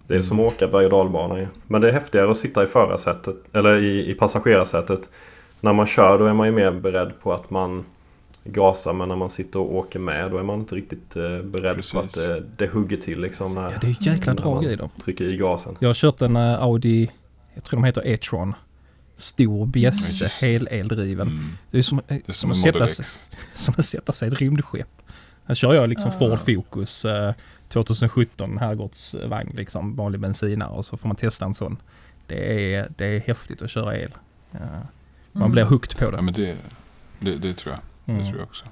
det 0.07 0.15
är 0.15 0.21
som 0.21 0.39
att 0.39 0.45
åka 0.53 0.67
berg 0.67 0.85
och 0.85 0.91
dalbana. 0.91 1.47
Men 1.67 1.81
det 1.81 1.89
är 1.89 1.93
häftigare 1.93 2.31
att 2.31 2.37
sitta 2.37 2.63
i 2.63 2.67
förarsätet 2.67 3.35
eller 3.53 3.77
i, 3.77 4.11
i 4.11 4.13
passagerarsätet. 4.13 5.09
När 5.61 5.73
man 5.73 5.87
kör 5.87 6.19
då 6.19 6.25
är 6.25 6.33
man 6.33 6.47
ju 6.47 6.53
mer 6.53 6.71
beredd 6.71 7.11
på 7.21 7.33
att 7.33 7.49
man 7.49 7.85
gasar 8.47 8.93
men 8.93 9.09
när 9.09 9.15
man 9.15 9.29
sitter 9.29 9.59
och 9.59 9.75
åker 9.75 9.99
med 9.99 10.31
då 10.31 10.37
är 10.37 10.43
man 10.43 10.59
inte 10.59 10.75
riktigt 10.75 11.15
eh, 11.15 11.41
beredd 11.41 11.91
på 11.91 11.99
att 11.99 12.05
Precis. 12.05 12.25
det, 12.27 12.43
det 12.57 12.67
hugger 12.67 12.97
till 12.97 13.21
liksom 13.21 13.55
när 13.55 13.71
Ja 13.71 13.77
det 13.81 13.87
är 13.87 13.95
ju 14.01 14.11
jäkla 14.11 14.33
drag 14.33 14.55
man 14.55 14.65
i 14.71 14.75
dem. 14.75 14.89
trycker 15.03 15.25
i 15.25 15.37
gasen. 15.37 15.75
Jag 15.79 15.89
har 15.89 15.93
kört 15.93 16.21
en 16.21 16.35
eh, 16.35 16.61
Audi, 16.61 17.11
jag 17.53 17.63
tror 17.63 17.77
de 17.77 17.83
heter 17.83 18.07
E-tron. 18.07 18.53
Stor 19.15 19.65
bjässe, 19.65 20.23
just. 20.23 20.41
heldriven. 20.41 21.27
Mm. 21.27 21.57
Det 21.71 21.77
är 21.77 21.81
som, 21.81 21.97
eh, 21.99 22.03
Det 22.07 22.29
är 22.29 22.33
som, 22.33 22.33
som 22.33 22.51
att 22.51 22.57
sätta 22.57 22.87
sig, 22.87 23.05
som 23.53 23.73
att 23.77 23.85
sätta 23.85 24.11
sig 24.11 24.29
i 24.29 24.31
ett 24.33 24.39
rymdskepp. 24.41 24.87
Här 25.45 25.55
kör 25.55 25.73
jag 25.73 25.89
liksom 25.89 26.11
Ah. 26.11 26.19
Ford 26.19 26.39
Focus 26.39 27.05
eh, 27.05 27.33
2017 27.69 28.57
herrgårdsvagn 28.57 29.53
liksom, 29.55 29.95
vanlig 29.95 30.19
bensinare 30.21 30.69
och 30.69 30.85
så 30.85 30.97
får 30.97 31.07
man 31.07 31.15
testa 31.15 31.45
en 31.45 31.53
sån. 31.53 31.77
Det 32.27 32.73
är, 32.75 32.87
det 32.97 33.05
är 33.05 33.19
häftigt 33.19 33.61
att 33.61 33.69
köra 33.69 33.97
el. 33.97 34.11
Ja. 34.51 34.59
Man 35.31 35.41
Mm. 35.41 35.51
blir 35.51 35.63
hooked 35.63 35.97
på 35.97 36.05
Ja 36.05 36.11
det. 36.11 36.21
men 36.21 36.33
det, 36.33 36.55
det, 37.19 37.35
det 37.35 37.53
tror 37.53 37.73
jag. 37.73 37.81
Det 38.07 38.13
Mm. 38.13 38.25
tror 38.25 38.37
jag 38.39 38.47
också. 38.47 38.65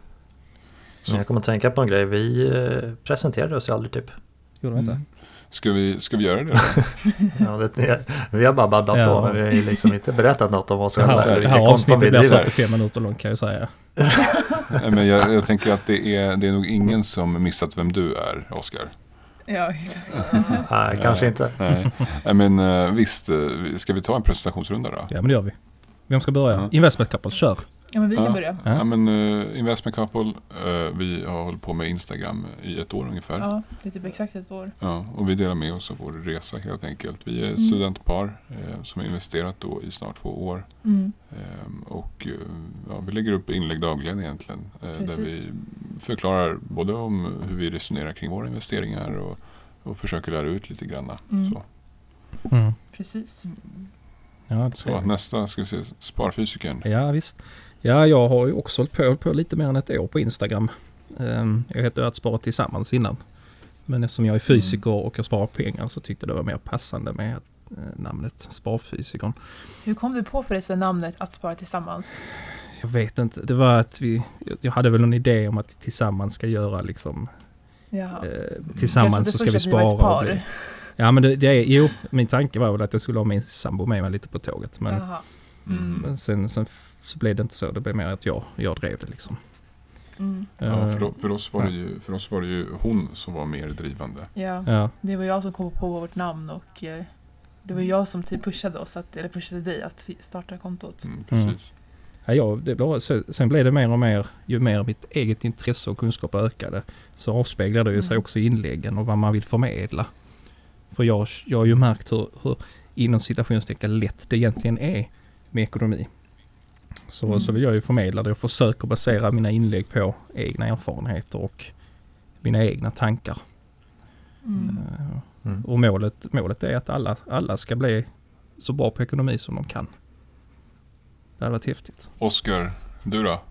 Men 1.08 1.18
jag 1.18 1.28
kommer 1.28 1.40
att 1.40 1.46
tänka 1.46 1.72
på 1.72 1.82
en 1.82 1.88
grej. 1.88 2.06
Vi 2.06 2.48
eh, 2.48 2.90
presenterade 3.04 3.56
oss 3.56 3.70
ju 3.70 3.74
aldrig 3.74 3.92
typ. 3.92 4.12
Gjorde 4.60 4.76
de 4.76 4.80
inte? 4.80 4.92
Mm. 4.92 5.06
Ska, 5.50 5.72
vi, 5.72 6.00
ska 6.00 6.18
vi 6.18 6.24
göra 6.24 6.44
det? 6.44 6.60
Ja, 7.40 7.70
det, 7.76 8.06
vi 8.32 8.46
har 8.46 8.54
bara 8.54 8.68
babblat 8.68 8.98
Ja. 8.98 9.06
på. 9.08 9.22
Men 9.28 9.36
vi 9.36 9.42
har 9.42 9.52
ju 9.52 9.66
liksom 9.66 9.94
inte 9.94 10.12
berättat 10.12 10.52
något 10.52 10.72
om 10.72 10.80
oss 10.82 10.96
Det 10.96 11.04
här, 11.06 11.28
eller 11.28 11.42
det 11.42 11.48
här 11.48 11.60
vi 11.60 11.66
avsnittet 11.66 12.00
blir 12.00 12.12
driver. 12.12 12.38
45 12.38 12.72
minuter 12.72 13.02
långt 13.02 13.18
kan 13.20 13.30
jag 13.30 13.38
säga. 13.38 13.68
Nej, 14.70 14.92
men 14.92 15.08
jag, 15.08 15.34
jag 15.34 15.46
tänker 15.46 15.74
att 15.74 15.86
det 15.88 16.16
är, 16.16 16.36
det 16.36 16.48
är 16.48 16.52
nog 16.52 16.66
ingen 16.68 17.04
som 17.04 17.44
missat 17.44 17.78
vem 17.78 17.92
du 17.92 18.14
är, 18.16 18.48
Oskar. 18.52 18.86
Ja, 19.46 19.72
exakt. 19.72 20.08
Nej, 20.72 21.00
kanske 21.02 21.28
inte. 21.28 21.52
Nej, 21.60 21.92
Nej, 22.26 22.34
men 22.34 22.60
eh, 22.60 22.92
visst, 22.92 23.30
eh, 23.30 23.36
ska 23.78 23.94
vi 23.94 24.02
ta 24.02 24.16
en 24.16 24.22
presentationsrunda 24.24 24.90
då? 24.90 24.98
Ja 25.10 25.16
men 25.22 25.28
det 25.28 25.34
gör 25.34 25.42
vi. 25.42 25.52
Vem 26.08 26.22
ska 26.22 26.32
börja? 26.32 26.56
Ja. 26.58 26.68
Investment 26.72 27.10
Couple, 27.12 27.32
kör! 27.32 27.58
Ja, 27.96 28.02
men 28.02 28.10
vi 28.10 28.16
kan 28.16 28.26
Ja. 28.26 28.32
börja. 28.32 28.58
Ja. 28.64 28.76
Ja, 28.76 28.84
men 28.84 29.08
uh, 29.08 29.60
Investment 29.60 29.96
Couple, 29.96 30.34
eh, 30.66 30.98
vi 30.98 31.26
har 31.26 31.44
hållit 31.44 31.62
på 31.62 31.74
med 31.74 31.90
Instagram 31.90 32.46
i 32.64 32.80
ett 32.80 32.94
år 32.94 33.08
ungefär. 33.08 33.40
Ja, 33.40 33.62
det 33.84 33.90
är 33.90 33.94
typ 33.94 34.06
exakt 34.06 34.36
ett 34.36 34.52
år. 34.52 34.72
Ja, 34.80 35.06
och 35.16 35.30
vi 35.30 35.36
delar 35.36 35.56
med 35.56 35.74
oss 35.74 35.92
av 35.92 35.98
vår 35.98 36.12
resa 36.12 36.58
helt 36.58 36.84
enkelt. 36.84 37.28
Vi 37.28 37.42
är 37.42 37.48
Mm. 37.48 37.60
studentpar 37.60 38.42
eh, 38.50 38.84
som 38.84 39.00
har 39.02 39.08
investerat 39.08 39.56
då 39.60 39.84
i 39.84 39.92
snart 39.92 40.16
två 40.22 40.48
år. 40.48 40.66
Mm. 40.84 41.12
Ehm, 41.32 41.80
och 41.88 42.28
eh, 42.28 42.32
ja, 42.90 43.00
vi 43.00 43.12
lägger 43.12 43.32
upp 43.32 43.50
inlägg 43.50 43.82
dagligen 43.82 44.20
egentligen. 44.20 44.60
eh, 44.82 44.88
där 44.90 45.22
vi 45.24 45.50
förklarar 46.00 46.58
både 46.62 46.94
om 46.94 47.34
hur 47.50 47.56
vi 47.58 47.70
resonerar 47.70 48.12
kring 48.12 48.32
våra 48.32 48.48
investeringar 48.48 49.12
och, 49.18 49.40
och 49.84 49.98
försöker 49.98 50.32
lära 50.32 50.48
ut 50.48 50.70
lite 50.70 50.86
grann. 50.86 51.12
Mm. 51.32 51.52
Så, 51.52 51.62
Mm. 52.52 52.74
Precis. 52.92 53.44
Ja, 54.48 54.56
det 54.56 54.78
så 54.78 55.02
nästa 55.02 55.48
ska 55.48 55.62
vi 55.62 55.66
se, 55.66 55.78
Sparfysikern. 56.00 56.82
Ja 56.86 57.12
visst. 57.12 57.42
Ja 57.86 58.08
jag 58.08 58.28
har 58.30 58.48
ju 58.48 58.54
också 58.54 58.82
hållit 58.82 58.94
på, 58.94 59.04
hållit 59.04 59.20
på 59.20 59.34
lite 59.34 59.56
mer 59.56 59.66
än 59.66 59.76
ett 59.76 59.90
år 59.90 60.08
på 60.08 60.20
Instagram. 60.20 60.72
Ehm, 61.20 61.64
Jag 61.68 61.82
hette 61.82 62.08
att 62.08 62.16
spara 62.16 62.38
tillsammans 62.38 62.94
innan. 62.94 63.18
Men 63.86 64.04
eftersom 64.04 64.26
jag 64.26 64.36
är 64.36 64.40
fysiker 64.40 64.92
och 64.92 65.20
jag 65.20 65.26
sparar 65.26 65.48
pengar 65.48 65.88
så 65.88 66.00
tyckte 66.00 66.26
det 66.26 66.34
var 66.34 66.44
mer 66.44 66.58
passande 66.58 67.14
med 67.14 67.32
eh, 67.72 67.78
namnet 67.96 68.34
Sparfysikern. 68.50 69.34
Hur 69.84 69.94
kom 69.94 70.14
du 70.14 70.24
på 70.24 70.44
förresten 70.44 70.80
namnet 70.80 71.16
Att 71.18 71.34
spara 71.34 71.56
tillsammans? 71.56 72.22
Jag 72.82 72.90
vet 72.90 73.18
inte, 73.18 73.42
det 73.42 73.54
var 73.54 73.80
att 73.80 74.02
vi, 74.02 74.24
jag 74.62 74.72
hade 74.72 74.90
väl 74.90 75.04
en 75.04 75.14
idé 75.14 75.48
om 75.48 75.58
att 75.58 75.80
tillsammans 75.80 76.34
ska 76.34 76.48
göra 76.48 76.82
liksom, 76.82 77.28
Jaha. 77.90 78.26
eh, 78.26 78.78
tillsammans 78.78 79.32
så 79.32 79.38
ska 79.38 79.52
vi 79.52 79.60
spara. 79.60 79.84
ett 79.94 80.00
par. 80.00 80.42
Ja 80.96 81.12
men 81.12 81.24
det, 81.24 81.36
det 81.36 81.48
är, 81.48 81.64
jo, 81.64 81.90
min 82.10 82.28
tanke 82.28 82.60
var 82.60 82.72
väl 82.72 82.82
att 82.82 82.94
jag 82.94 83.02
skulle 83.02 83.20
ha 83.20 83.26
min 83.26 83.42
sambo 83.42 83.86
med 83.86 84.02
mig 84.02 84.12
lite 84.12 84.28
på 84.28 84.40
tåget. 84.40 84.80
Men. 84.80 85.02
Mm. 85.68 85.94
men 85.94 86.18
sen, 86.18 86.50
sen 86.50 86.66
så 87.06 87.20
blev 87.20 87.36
det 87.36 87.42
inte 87.42 87.56
så, 87.56 87.72
det 87.72 87.82
blev 87.82 87.96
mer 87.96 88.06
att 88.08 88.26
jag, 88.26 88.44
jag 88.56 88.76
drev 88.76 88.98
det 89.00 89.08
liksom. 89.08 89.38
Mm. 90.18 90.46
Ja, 90.58 90.66
Eh, 90.66 90.94
för, 90.94 91.12
för, 91.22 91.32
oss 91.32 91.54
var 91.54 91.64
det 91.64 91.72
ju, 91.72 92.00
för 92.00 92.14
oss 92.14 92.32
var 92.32 92.42
det 92.42 92.48
ju 92.48 92.66
hon 92.82 93.10
som 93.14 93.34
var 93.34 93.46
mer 93.46 93.70
drivande. 93.70 94.22
Ja, 94.34 94.64
Ja, 94.68 94.90
det 95.02 95.16
var 95.16 95.24
jag 95.24 95.42
som 95.42 95.54
kom 95.54 95.72
på 95.72 95.88
vårt 95.88 96.16
namn 96.16 96.50
och 96.50 96.84
eh, 96.84 97.04
det 97.64 97.74
var 97.74 97.82
jag 97.82 98.08
som 98.08 98.24
typ 98.24 98.44
pushade 98.44 98.80
oss, 98.80 98.98
att, 98.98 99.18
eller 99.18 99.30
pushade 99.30 99.62
dig 99.62 99.82
att 99.82 100.10
starta 100.20 100.58
kontot. 100.58 101.04
Mm, 101.04 101.24
precis. 101.24 101.74
Ja, 102.26 102.34
ja, 102.34 102.60
det 102.64 102.76
blev, 102.76 103.00
sen 103.30 103.50
blev 103.50 103.66
det 103.66 103.72
mer 103.72 103.92
och 103.92 104.00
mer, 104.00 104.26
ju 104.46 104.60
mer 104.60 104.84
mitt 104.84 105.06
eget 105.10 105.46
intresse 105.46 105.90
och 105.90 105.98
kunskap 105.98 106.36
ökade, 106.36 106.84
så 107.16 107.34
avspeglade 107.34 107.90
det 107.90 107.96
ju 107.96 108.02
sig 108.02 108.12
Mm. 108.12 108.20
också 108.20 108.40
i 108.40 108.46
inläggen 108.46 108.98
och 108.98 109.06
vad 109.06 109.18
man 109.18 109.34
vill 109.34 109.44
förmedla. 109.44 110.06
För 110.92 111.04
jag, 111.04 111.28
jag 111.46 111.58
har 111.58 111.66
ju 111.66 111.76
märkt 111.76 112.12
hur, 112.12 112.28
hur 112.42 112.56
inom 112.96 113.20
citationstecken 113.20 114.00
lätt 114.00 114.30
det 114.30 114.38
egentligen 114.38 114.78
är 114.78 115.10
med 115.52 115.64
ekonomi. 115.64 116.08
Så, 117.10 117.26
Mm. 117.28 117.40
så 117.40 117.52
vill 117.52 117.64
jag 117.64 117.74
ju 117.74 117.82
förmedla 117.82 118.24
det 118.24 118.32
och 118.32 118.38
försöker 118.38 118.88
basera 118.88 119.32
mina 119.32 119.52
inlägg 119.52 119.90
på 119.90 120.16
egna 120.34 120.68
erfarenheter 120.68 121.40
och 121.42 121.66
mina 122.42 122.64
egna 122.66 122.92
tankar. 122.92 123.38
Mm. 124.46 124.78
Eh, 125.00 125.18
Mm. 125.46 125.66
Och 125.66 125.80
målet, 125.80 126.34
målet 126.34 126.64
är 126.64 126.76
att 126.78 126.90
alla, 126.90 127.16
alla 127.30 127.58
ska 127.58 127.76
bli 127.76 128.06
så 128.60 128.74
bra 128.74 128.92
på 128.92 129.04
ekonomi 129.04 129.38
som 129.38 129.56
de 129.56 129.64
kan. 129.64 129.88
Det 131.38 131.46
hade 131.46 131.52
varit 131.52 131.66
häftigt. 131.66 132.10
Oskar, 132.20 132.72
du 133.04 133.24
då? 133.24 133.42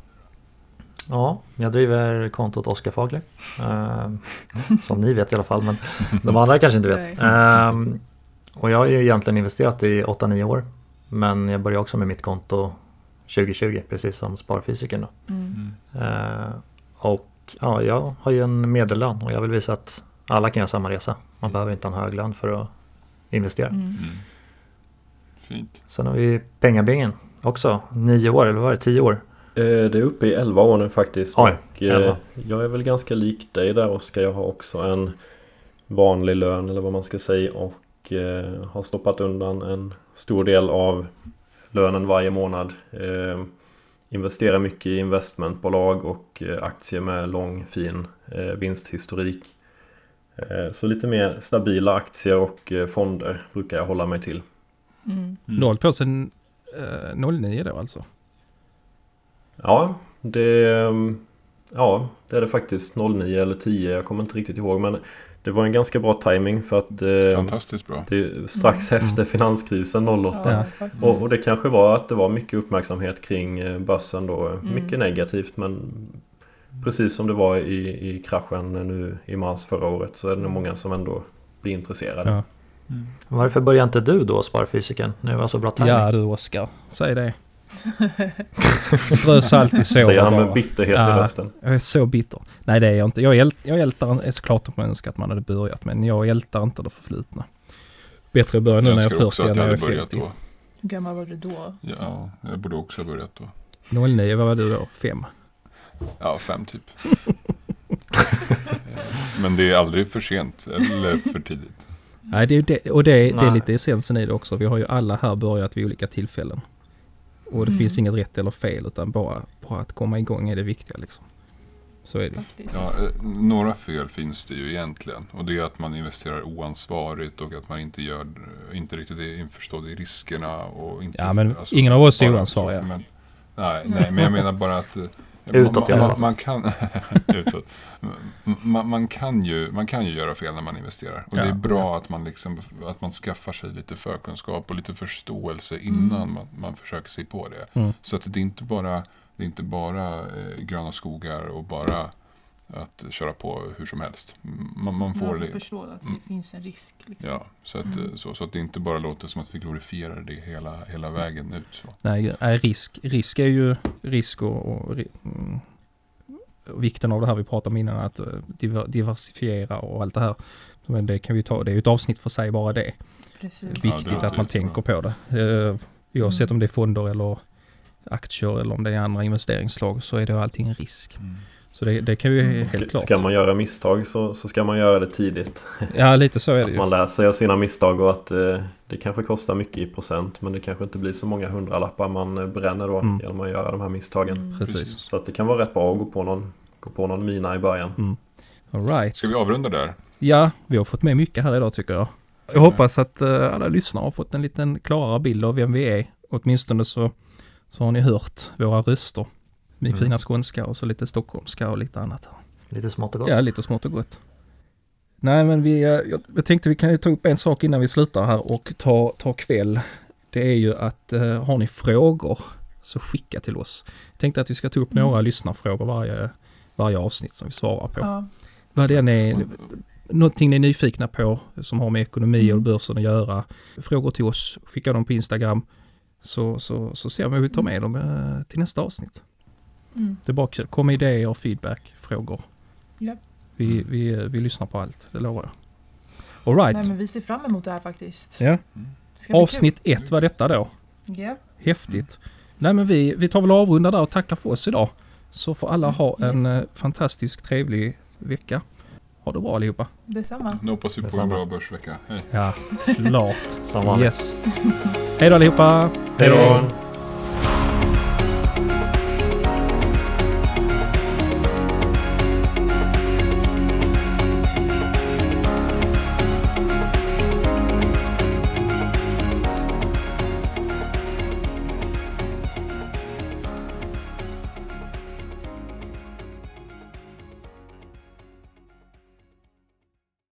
Ja, 1.09 1.41
jag 1.57 1.73
driver 1.73 2.29
kontot 2.29 2.67
Oskar 2.67 2.91
Fagler. 2.91 3.21
Eh, 3.61 4.11
som 4.83 5.01
ni 5.01 5.13
vet 5.13 5.33
i 5.33 5.35
alla 5.35 5.45
fall, 5.45 5.63
men 5.63 5.77
de 6.23 6.37
andra 6.43 6.59
kanske 6.59 6.77
inte 6.77 6.89
vet. 6.89 7.19
Eh, 7.21 7.73
och 8.63 8.71
jag 8.71 8.79
har 8.79 8.87
ju 8.87 9.03
egentligen 9.03 9.37
investerat 9.39 9.83
i 9.83 10.03
8-9 10.03 10.43
år. 10.45 10.65
Men 11.09 11.49
jag 11.49 11.61
började 11.61 11.81
också 11.81 11.97
med 11.97 12.09
mitt 12.09 12.23
konto 12.23 12.73
2020, 13.29 13.83
precis 13.89 14.17
som 14.17 14.37
Sparfysiken. 14.37 15.01
Då. 15.01 15.09
Mm. 15.35 15.71
Eh, 15.95 16.51
och 16.95 17.29
ja, 17.61 17.83
jag 17.83 18.15
har 18.21 18.33
ju 18.33 18.43
en 18.43 18.73
medellön 18.73 19.23
och 19.23 19.33
jag 19.33 19.41
vill 19.41 19.51
visa 19.51 19.73
att 19.73 20.03
alla 20.29 20.51
kan 20.51 20.61
göra 20.61 20.69
samma 20.69 20.91
resa. 20.91 21.17
Man 21.41 21.53
behöver 21.53 21.73
inte 21.73 21.89
ha 21.89 21.97
en 21.97 22.03
hög 22.03 22.15
lön 22.15 22.35
för 22.35 22.61
att 22.63 22.69
investera. 23.31 23.69
Mm. 23.69 23.81
Mm. 23.83 23.97
Fint. 25.41 25.83
Sen 25.87 26.07
har 26.07 26.15
vi 26.15 26.41
pengabingen 26.61 27.13
också, 27.43 27.81
nio 27.93 28.31
år 28.31 28.45
eller 28.45 28.55
vad 28.55 28.63
var 28.63 28.73
det, 28.73 28.79
tio 28.79 29.01
år? 29.01 29.21
Eh, 29.55 29.65
Det 29.65 29.99
är 29.99 30.03
uppe 30.03 30.27
i 30.27 30.35
11 30.35 30.63
år 30.63 30.79
nu 30.79 30.89
faktiskt. 30.89 31.39
Oj, 31.39 31.55
och, 31.77 31.83
eh, 31.83 31.93
11. 31.95 32.17
jag 32.49 32.65
är 32.65 32.69
väl 32.69 32.83
ganska 32.83 33.15
lik 33.15 33.49
dig 33.53 33.75
där 33.75 33.91
Oskar. 33.91 34.23
Jag 34.23 34.33
har 34.33 34.45
också 34.45 34.79
en 34.79 35.11
vanlig 35.87 36.37
lön 36.37 36.71
eller 36.71 36.81
vad 36.81 36.93
man 36.93 37.03
ska 37.05 37.19
säga 37.19 37.53
och 37.53 38.13
eh, 38.13 38.65
har 38.65 38.83
stoppat 38.83 39.21
undan 39.21 39.63
en 39.63 39.95
stor 40.15 40.45
del 40.45 40.71
av 40.71 41.07
lönen 41.75 42.07
varje 42.07 42.31
månad. 42.31 42.73
Eh, 42.91 43.45
investerar 44.09 44.59
mycket 44.59 44.87
i 44.87 44.99
investmentbolag 44.99 46.05
och 46.05 46.43
eh, 46.47 46.63
aktier 46.63 47.01
med 47.01 47.29
lång 47.29 47.67
fin 47.67 48.07
eh, 48.27 48.43
vinsthistorik. 48.43 49.45
Så 50.73 50.87
lite 50.87 51.07
mer 51.07 51.39
stabila 51.41 51.95
aktier 51.95 52.37
och 52.37 52.73
fonder 52.89 53.43
brukar 53.53 53.77
jag 53.77 53.87
hålla 53.87 54.07
mig 54.07 54.21
till. 54.21 54.43
Mm. 55.07 55.37
Du 55.45 55.61
har 55.61 55.67
hållit 55.67 55.81
på 55.81 55.93
sedan 55.93 56.31
eh, 56.77 57.17
09 57.17 57.63
då 57.63 57.79
alltså? 57.79 58.05
Ja, 59.57 59.95
det, 60.21 60.73
ehm, 60.73 61.27
ja, 61.71 62.09
det 62.29 62.37
är 62.37 62.41
det 62.41 62.49
faktiskt 62.49 62.97
09 62.97 63.43
eller 63.43 63.55
10. 63.55 63.91
Jag 63.91 64.05
kommer 64.05 64.23
inte 64.23 64.39
riktigt 64.39 64.59
ihåg. 64.59 64.81
Men 64.81 64.99
det 65.45 65.51
var 65.51 65.65
en 65.65 65.73
ganska 65.73 66.01
bra 66.01 66.15
timing 66.15 66.63
för 66.63 66.79
att 66.79 67.03
eh, 67.03 67.37
Fantastiskt 67.37 67.87
bra. 67.87 68.05
det 68.09 68.17
är 68.19 68.47
strax 68.47 68.93
Mm. 68.93 69.05
efter 69.07 69.25
finanskrisen 69.25 70.09
08. 70.09 70.65
Ja. 70.81 70.87
Och, 71.03 71.23
och 71.23 71.29
det 71.29 71.37
kanske 71.39 71.69
var 71.69 71.97
att 71.97 72.09
det 72.09 72.15
var 72.15 72.29
mycket 72.29 72.59
uppmärksamhet 72.59 73.21
kring 73.23 73.59
eh, 73.59 73.79
börsen 73.79 74.27
då. 74.27 74.49
Mm. 74.49 74.75
Mycket 74.75 74.99
negativt 74.99 75.57
men 75.57 75.93
precis 76.85 77.15
som 77.15 77.27
det 77.27 77.33
var 77.33 77.57
i, 77.57 78.09
i 78.11 78.23
kraschen 78.23 78.73
nu 78.73 79.19
i 79.25 79.37
mars 79.37 79.65
förra 79.65 79.87
året 79.87 80.17
så 80.17 80.29
är 80.29 80.37
det 80.37 80.43
nog 80.43 80.51
många 80.51 80.77
som 80.77 80.93
ändå 80.93 81.23
blir 81.61 81.73
intresserade. 81.73 82.31
Ja. 82.31 82.43
Varför 83.29 83.61
började 83.61 83.85
inte 83.85 84.01
du 84.01 84.25
då 84.25 84.43
Sparfysiken 84.43 85.13
när 85.21 85.33
det 85.33 85.39
var 85.39 85.49
så 85.49 85.59
bra 85.59 85.71
timing? 85.71 85.93
Ja 85.93 86.13
du 86.13 86.23
Oskar, 86.23 86.69
säg 86.89 87.15
det. 87.15 87.35
Strö 89.11 89.43
salt 89.43 89.75
i 89.75 89.85
såren 89.85 90.07
Säger 90.07 90.23
han 90.23 90.35
med 90.37 90.53
bitterhet 90.53 90.95
Ja. 90.99 91.17
i 91.19 91.21
rösten. 91.23 91.53
Jag 91.61 91.75
är 91.75 91.79
så 91.79 92.07
bitter. 92.07 92.41
Nej 92.65 92.81
det 92.81 92.89
är 92.89 92.93
jag 92.95 93.05
inte. 93.09 93.21
Jag, 93.23 93.37
äl 93.39 93.53
jag 93.63 93.81
ältar, 93.81 94.23
är 94.23 94.31
såklart 94.31 94.69
att 94.69 94.77
man 94.77 94.89
önskar 94.89 95.11
att 95.11 95.19
man 95.19 95.29
hade 95.29 95.41
börjat 95.41 95.85
men 95.85 96.05
jag 96.05 96.29
ältar 96.29 96.63
inte 96.63 96.83
det 96.83 96.91
förflutna. 96.91 97.45
Bättre 98.33 98.59
att 98.59 98.65
börja 98.65 98.81
nu 98.81 98.89
Jag 98.91 98.97
när 98.97 99.03
jag 99.03 99.13
är 99.13 99.15
önskar 99.15 99.27
också 99.27 99.43
40 99.43 99.51
att 99.51 99.57
än 99.57 99.63
när 99.63 99.71
jag 99.71 99.79
är 99.83 99.87
börjat 99.87 100.11
50. 100.11 100.17
då. 100.17 100.33
Hur 100.81 100.89
gammal 100.89 101.17
var 101.17 101.27
du 101.27 101.37
då? 101.37 101.75
Ja, 101.81 102.31
jag 102.41 102.59
borde 102.59 102.77
också 102.77 103.03
ha 103.03 103.11
börjat 103.11 103.31
då. 103.91 104.07
09, 104.07 104.37
vad 104.37 104.47
var 104.47 104.55
du 104.55 104.71
då? 104.71 104.89
5? 104.93 105.25
Ja, 106.19 106.39
fem 106.39 106.65
typ. 106.65 106.83
Men 109.43 109.57
det 109.57 109.71
är 109.71 109.77
aldrig 109.77 110.09
för 110.09 110.21
sent 110.21 110.67
eller 110.67 111.33
för 111.33 111.41
tidigt. 111.41 111.87
Nej, 112.21 112.47
det 112.47 112.55
är 112.57 112.63
det, 112.63 112.91
och 112.91 113.05
det, 113.05 113.13
det 113.13 113.47
är 113.47 113.55
lite 113.55 113.75
essensen 113.75 114.17
i 114.17 114.27
det 114.27 114.33
också. 114.33 114.57
Vi 114.57 114.65
har 114.65 114.77
ju 114.77 114.87
alla 114.87 115.19
här 115.23 115.37
börjat 115.37 115.77
vid 115.77 115.85
olika 115.85 116.07
tillfällen. 116.07 116.61
Och 117.51 117.67
det 117.67 117.71
Mm. 117.73 117.79
finns 117.79 117.99
inget 117.99 118.15
rätt 118.15 118.39
eller 118.39 118.51
fel 118.51 118.87
utan 118.87 119.11
bara, 119.11 119.43
bara 119.69 119.81
att 119.81 119.93
komma 119.93 120.19
igång 120.19 120.49
är 120.51 120.57
det 120.57 120.63
viktiga 120.63 120.97
liksom. 120.99 121.25
Så 122.05 122.19
är 122.19 122.31
det. 122.31 122.45
Ja, 122.75 122.93
eh, 122.99 123.23
några 123.23 123.75
fel 123.75 124.09
finns 124.09 124.45
det 124.45 124.55
ju 124.55 124.71
egentligen. 124.71 125.27
Och 125.31 125.45
det 125.45 125.59
är 125.59 125.63
att 125.63 125.79
man 125.79 125.95
investerar 125.97 126.43
oansvarigt 126.43 127.41
och 127.41 127.53
att 127.53 127.69
man 127.69 127.81
inte, 127.81 128.03
gör, 128.03 128.27
inte 128.73 128.97
riktigt 128.97 129.19
är 129.19 129.39
införstådd 129.41 129.89
i 129.89 129.95
riskerna. 129.95 130.65
Och 130.65 131.05
inte, 131.05 131.19
Ja, 131.23 131.33
men 131.33 131.57
alltså, 131.57 131.75
ingen 131.75 131.93
av 131.93 132.03
oss 132.03 132.23
är 132.23 132.35
oansvariga. 132.35 132.83
Men, 132.83 133.05
nej, 133.57 133.83
nej, 133.85 134.11
men 134.11 134.25
jag 134.25 134.33
menar 134.33 134.53
bara 134.53 134.77
att 134.79 134.97
eh, 134.97 135.05
Utåt 135.47 135.89
man, 135.89 136.15
man, 136.19 136.35
kan, 136.35 136.73
utåt. 137.27 137.67
Man, 138.63 138.89
man, 138.89 139.09
kan 139.09 139.45
ju, 139.45 139.73
man 139.73 139.87
kan 139.87 140.07
ju 140.07 140.13
göra 140.13 140.35
fel 140.35 140.55
när 140.55 140.63
man 140.63 140.77
investerar. 140.77 141.25
Och 141.31 141.37
det 141.37 141.43
Ja, 141.43 141.49
är 141.49 141.55
bra 141.55 141.97
att, 141.97 142.09
man 142.09 142.25
liksom, 142.25 142.61
att 142.87 143.01
man 143.01 143.13
skaffar 143.13 143.53
sig 143.53 143.71
lite 143.71 143.97
förkunskap 143.97 144.71
och 144.71 144.77
lite 144.77 144.95
förståelse 144.95 145.79
innan 145.79 146.23
Mm. 146.23 146.35
man, 146.35 146.47
man 146.59 146.77
försöker 146.77 147.11
sig 147.11 147.25
på 147.25 147.49
det. 147.49 147.81
Mm. 147.81 147.93
Så 148.03 148.17
att 148.17 148.23
det 148.33 148.41
är 148.41 148.43
inte 148.43 148.65
bara, 148.65 149.03
det 149.37 149.43
är 149.43 149.47
inte 149.47 149.63
bara 149.63 150.19
eh, 150.21 150.59
gröna 150.59 150.93
skogar 150.93 151.43
och 151.47 151.65
bara 151.65 152.11
att 152.67 153.05
köra 153.11 153.33
på 153.33 153.63
hur 153.79 153.87
som 153.87 154.01
helst. 154.01 154.35
Man, 154.77 154.95
man 154.95 155.15
får 155.15 155.27
Man 155.27 155.35
får 155.35 155.41
det. 155.45 155.53
förstå 155.53 155.83
att 155.83 156.01
det 156.01 156.07
Mm. 156.09 156.21
finns 156.21 156.55
en 156.55 156.63
risk. 156.63 156.95
Liksom. 157.07 157.31
Ja, 157.31 157.47
så 157.63 157.79
att, 157.79 157.85
Mm. 157.85 158.19
så, 158.19 158.35
så 158.35 158.45
att 158.45 158.53
det 158.53 158.59
inte 158.59 158.81
bara 158.81 158.99
låter 158.99 159.29
som 159.29 159.43
att 159.43 159.55
vi 159.55 159.59
glorifierar 159.59 160.21
det 160.21 160.35
hela, 160.35 160.85
hela 160.85 161.11
vägen 161.11 161.53
ut. 161.55 161.65
Så. 161.71 161.89
Nej, 162.03 162.35
nej, 162.41 162.57
risk, 162.59 162.99
risk 163.03 163.39
är 163.39 163.47
ju 163.47 163.77
risk 164.03 164.43
och, 164.43 164.67
och 164.67 164.97
ri- 164.97 165.09
mm, 165.25 165.61
och 166.67 166.85
vikten 166.85 167.13
av 167.13 167.21
det 167.21 167.27
här 167.27 167.35
vi 167.35 167.45
pratade 167.45 167.73
om 167.73 167.77
innan 167.77 167.97
att 167.97 168.19
eh, 168.19 168.27
diver, 168.47 168.87
diversifiera 168.89 169.79
och 169.79 170.03
allt 170.03 170.15
det 170.15 170.21
här. 170.21 170.35
Men 170.87 171.07
det 171.07 171.19
kan 171.19 171.37
vi 171.37 171.43
ta, 171.43 171.65
det 171.65 171.71
är 171.71 171.73
ju 171.73 171.79
ett 171.79 171.87
avsnitt 171.87 172.19
för 172.19 172.31
sig 172.31 172.51
bara 172.51 172.73
det. 172.73 172.93
Precis. 173.41 173.63
Viktigt 173.85 174.05
det 174.05 174.11
låter 174.11 174.27
att 174.27 174.37
man 174.37 174.47
tänker 174.47 174.83
på 174.83 175.01
det. 175.01 175.15
Eh, 175.41 175.77
oavsett 176.23 176.51
Mm. 176.51 176.57
om 176.57 176.59
det 176.61 176.67
är 176.67 176.69
fonder 176.69 177.09
eller 177.09 177.39
aktier 178.11 178.61
eller 178.61 178.75
om 178.75 178.83
det 178.83 178.91
är 178.95 178.99
andra 178.99 179.25
investeringsslag 179.25 180.03
så 180.03 180.17
är 180.17 180.27
det 180.27 180.43
allting 180.43 180.69
en 180.69 180.75
risk. 180.75 181.19
Så 181.77 181.85
det, 181.85 182.01
det 182.01 182.17
kan 182.17 182.33
ju 182.33 182.41
Mm. 182.41 182.55
helt 182.57 182.71
Ska, 182.71 182.85
klart. 182.85 183.03
ska 183.03 183.19
man 183.19 183.33
göra 183.33 183.55
misstag 183.55 184.07
så, 184.07 184.35
så 184.35 184.49
ska 184.49 184.65
man 184.65 184.79
göra 184.79 184.99
det 184.99 185.07
tidigt. 185.11 185.67
Ja, 185.95 186.17
lite 186.17 186.41
så 186.41 186.53
är 186.53 186.57
det 186.59 186.65
Att 186.65 186.71
ju. 186.71 186.77
man 186.77 186.91
lär 186.91 187.07
sig 187.07 187.27
av 187.27 187.33
sina 187.33 187.57
misstag 187.57 188.01
och 188.01 188.11
att 188.11 188.31
eh, 188.31 188.61
det 188.87 188.97
kanske 188.97 189.23
kostar 189.23 189.55
mycket 189.55 189.79
i 189.79 189.87
procent 189.87 190.41
men 190.43 190.53
det 190.53 190.61
kanske 190.61 190.85
inte 190.85 190.99
blir 190.99 191.13
så 191.13 191.27
många 191.27 191.49
hundralappar 191.49 192.09
man 192.09 192.39
eh, 192.39 192.47
bränner 192.47 192.89
då 192.89 192.99
Mm. 192.99 193.21
genom 193.23 193.41
att 193.41 193.49
göra 193.51 193.71
de 193.71 193.81
här 193.81 193.89
misstagen. 193.89 194.37
Mm. 194.37 194.59
Precis. 194.59 194.89
Så 194.99 195.17
att 195.17 195.27
det 195.27 195.33
kan 195.33 195.47
vara 195.47 195.63
rätt 195.63 195.75
bra 195.75 195.93
att 195.93 195.99
gå 195.99 196.05
på 196.05 196.23
någon, 196.23 196.53
gå 196.81 196.91
på 196.91 197.07
någon 197.07 197.25
mina 197.25 197.55
i 197.55 197.59
början. 197.59 198.17
All 198.71 198.87
right. 198.87 199.17
Ska 199.17 199.29
vi 199.29 199.35
avrunda 199.35 199.69
där? 199.69 199.95
Ja, 200.19 200.51
vi 200.67 200.77
har 200.77 200.85
fått 200.85 201.03
med 201.03 201.17
mycket 201.17 201.45
här 201.45 201.57
idag 201.57 201.73
tycker 201.75 201.95
jag. 201.95 202.07
Jag 202.53 202.61
hoppas 202.61 202.99
att 202.99 203.21
eh, 203.21 203.55
alla 203.55 203.69
lyssnare 203.69 204.05
har 204.05 204.11
fått 204.11 204.35
en 204.35 204.43
liten 204.43 204.79
klarare 204.79 205.21
bild 205.21 205.45
av 205.45 205.55
vem 205.55 205.73
vi 205.73 205.85
är. 205.85 206.07
Åtminstone 206.31 206.85
så, 206.85 207.11
så 207.69 207.85
har 207.85 207.93
ni 207.93 208.01
hört 208.01 208.41
våra 208.59 208.81
röster. 208.83 209.27
Min 209.85 209.93
Mm. 209.93 210.05
fina 210.05 210.19
skånska 210.19 210.67
och 210.67 210.77
så 210.77 210.87
lite 210.87 211.07
stockholmska 211.07 211.71
och 211.71 211.79
lite 211.79 212.01
annat. 212.01 212.29
Lite 212.69 212.91
smått 212.91 213.15
och 213.15 213.21
gott. 213.21 213.31
Ja, 213.31 213.41
lite 213.41 213.63
smått 213.63 213.85
och 213.85 213.93
gott. 213.93 214.19
Nej, 215.17 215.45
men 215.45 215.63
vi, 215.63 215.83
eh, 215.83 215.89
jag, 215.89 216.23
jag 216.35 216.45
tänkte 216.45 216.69
vi 216.69 216.75
kan 216.75 216.91
ju 216.91 216.97
ta 216.97 217.11
upp 217.11 217.27
en 217.27 217.37
sak 217.37 217.65
innan 217.65 217.81
vi 217.81 217.89
slutar 217.89 218.27
här 218.27 218.53
och 218.53 218.73
ta, 218.77 219.13
ta 219.19 219.33
kväll. 219.33 219.81
Det 220.31 220.49
är 220.51 220.55
ju 220.57 220.77
att 220.77 221.13
eh, 221.13 221.45
har 221.45 221.59
ni 221.59 221.67
frågor 221.67 222.39
så 222.83 222.99
skicka 222.99 223.41
till 223.41 223.57
oss. 223.57 223.85
Jag 224.13 224.19
tänkte 224.19 224.41
att 224.41 224.51
vi 224.51 224.55
ska 224.55 224.69
ta 224.69 224.81
upp 224.81 224.93
några 224.93 225.21
lyssnarfrågor 225.21 225.87
varje, 225.87 226.31
varje 226.77 226.99
avsnitt 226.99 227.35
som 227.35 227.49
vi 227.49 227.53
svarar 227.53 227.89
på. 227.89 228.01
Ja. 228.01 228.27
Vad 228.73 228.89
det 228.89 228.97
är, 228.97 229.37
någonting 230.09 230.51
ni 230.51 230.57
är 230.57 230.61
nyfikna 230.61 231.09
på 231.09 231.41
som 231.61 231.81
har 231.81 231.91
med 231.91 232.03
ekonomi 232.03 232.53
och 232.53 232.63
börsen 232.63 232.97
att 232.97 233.03
göra. 233.03 233.45
Frågor 233.83 234.11
till 234.11 234.25
oss, 234.25 234.59
skicka 234.65 234.93
dem 234.93 235.05
på 235.05 235.13
Instagram. 235.13 235.67
Så, 236.23 236.59
så, 236.59 236.95
så 236.95 237.11
ser 237.11 237.29
vi 237.29 237.37
om 237.37 237.43
vi 237.43 237.49
tar 237.49 237.63
med 237.63 237.83
dem 237.83 237.97
eh, 237.97 238.47
till 238.49 238.59
nästa 238.59 238.81
avsnitt. 238.81 239.23
Mm. 239.97 240.17
Det 240.25 240.33
är 240.33 240.35
bara 240.35 240.47
kul. 240.47 240.67
Kom 240.67 240.87
med 240.87 240.95
idéer, 240.95 241.35
feedback, 241.35 241.95
frågor. 242.01 242.41
Ja. 242.99 243.17
Vi, 243.57 243.83
vi, 243.89 244.29
vi 244.29 244.41
lyssnar 244.41 244.67
på 244.67 244.81
allt, 244.81 245.07
det 245.13 245.19
lovar 245.21 245.43
jag. 245.43 245.51
Alright. 246.53 246.77
Nej 246.77 246.89
men 246.89 246.97
vi 246.97 247.07
ser 247.07 247.21
fram 247.21 247.45
emot 247.45 247.65
det 247.65 247.71
här 247.71 247.79
faktiskt. 247.79 248.41
Ja. 248.41 248.59
Bli 248.73 249.35
Avsnitt 249.39 249.81
ett 249.85 250.11
var 250.11 250.21
detta 250.21 250.49
då. 250.49 250.69
kul. 251.07 251.19
Ja. 251.19 251.37
Häftigt. 251.59 252.19
Nej 252.59 252.73
men 252.75 252.87
vi, 252.87 253.15
vi 253.19 253.29
tar 253.29 253.41
väl 253.41 253.51
och 253.51 253.57
avrundar 253.57 253.93
där 253.93 254.01
och 254.01 254.11
tackar 254.11 254.37
för 254.37 254.51
oss 254.51 254.69
idag. 254.69 254.89
Så 255.31 255.55
får 255.55 255.71
alla 255.71 255.91
ha 255.91 256.17
en 256.21 256.47
Yes. 256.47 256.63
eh, 256.65 256.69
fantastisk 256.73 257.43
trevlig 257.43 257.99
vecka. 258.19 258.61
Ha 259.25 259.33
det 259.33 259.41
bra 259.41 259.57
allihopa. 259.57 259.87
Detsamma. 260.07 260.59
Nu 260.63 260.71
hoppas 260.71 260.99
vi 260.99 261.03
på 261.03 261.21
en 261.21 261.29
bra 261.29 261.47
börsvecka. 261.47 261.97
Hej. 262.09 262.21
Ja, 262.31 262.55
klart. 262.97 263.37
Yes. 264.01 264.37
Hej 265.21 265.29
då 265.31 265.35
allihopa. 265.35 265.91
Hej 266.19 266.29
då. 266.29 266.84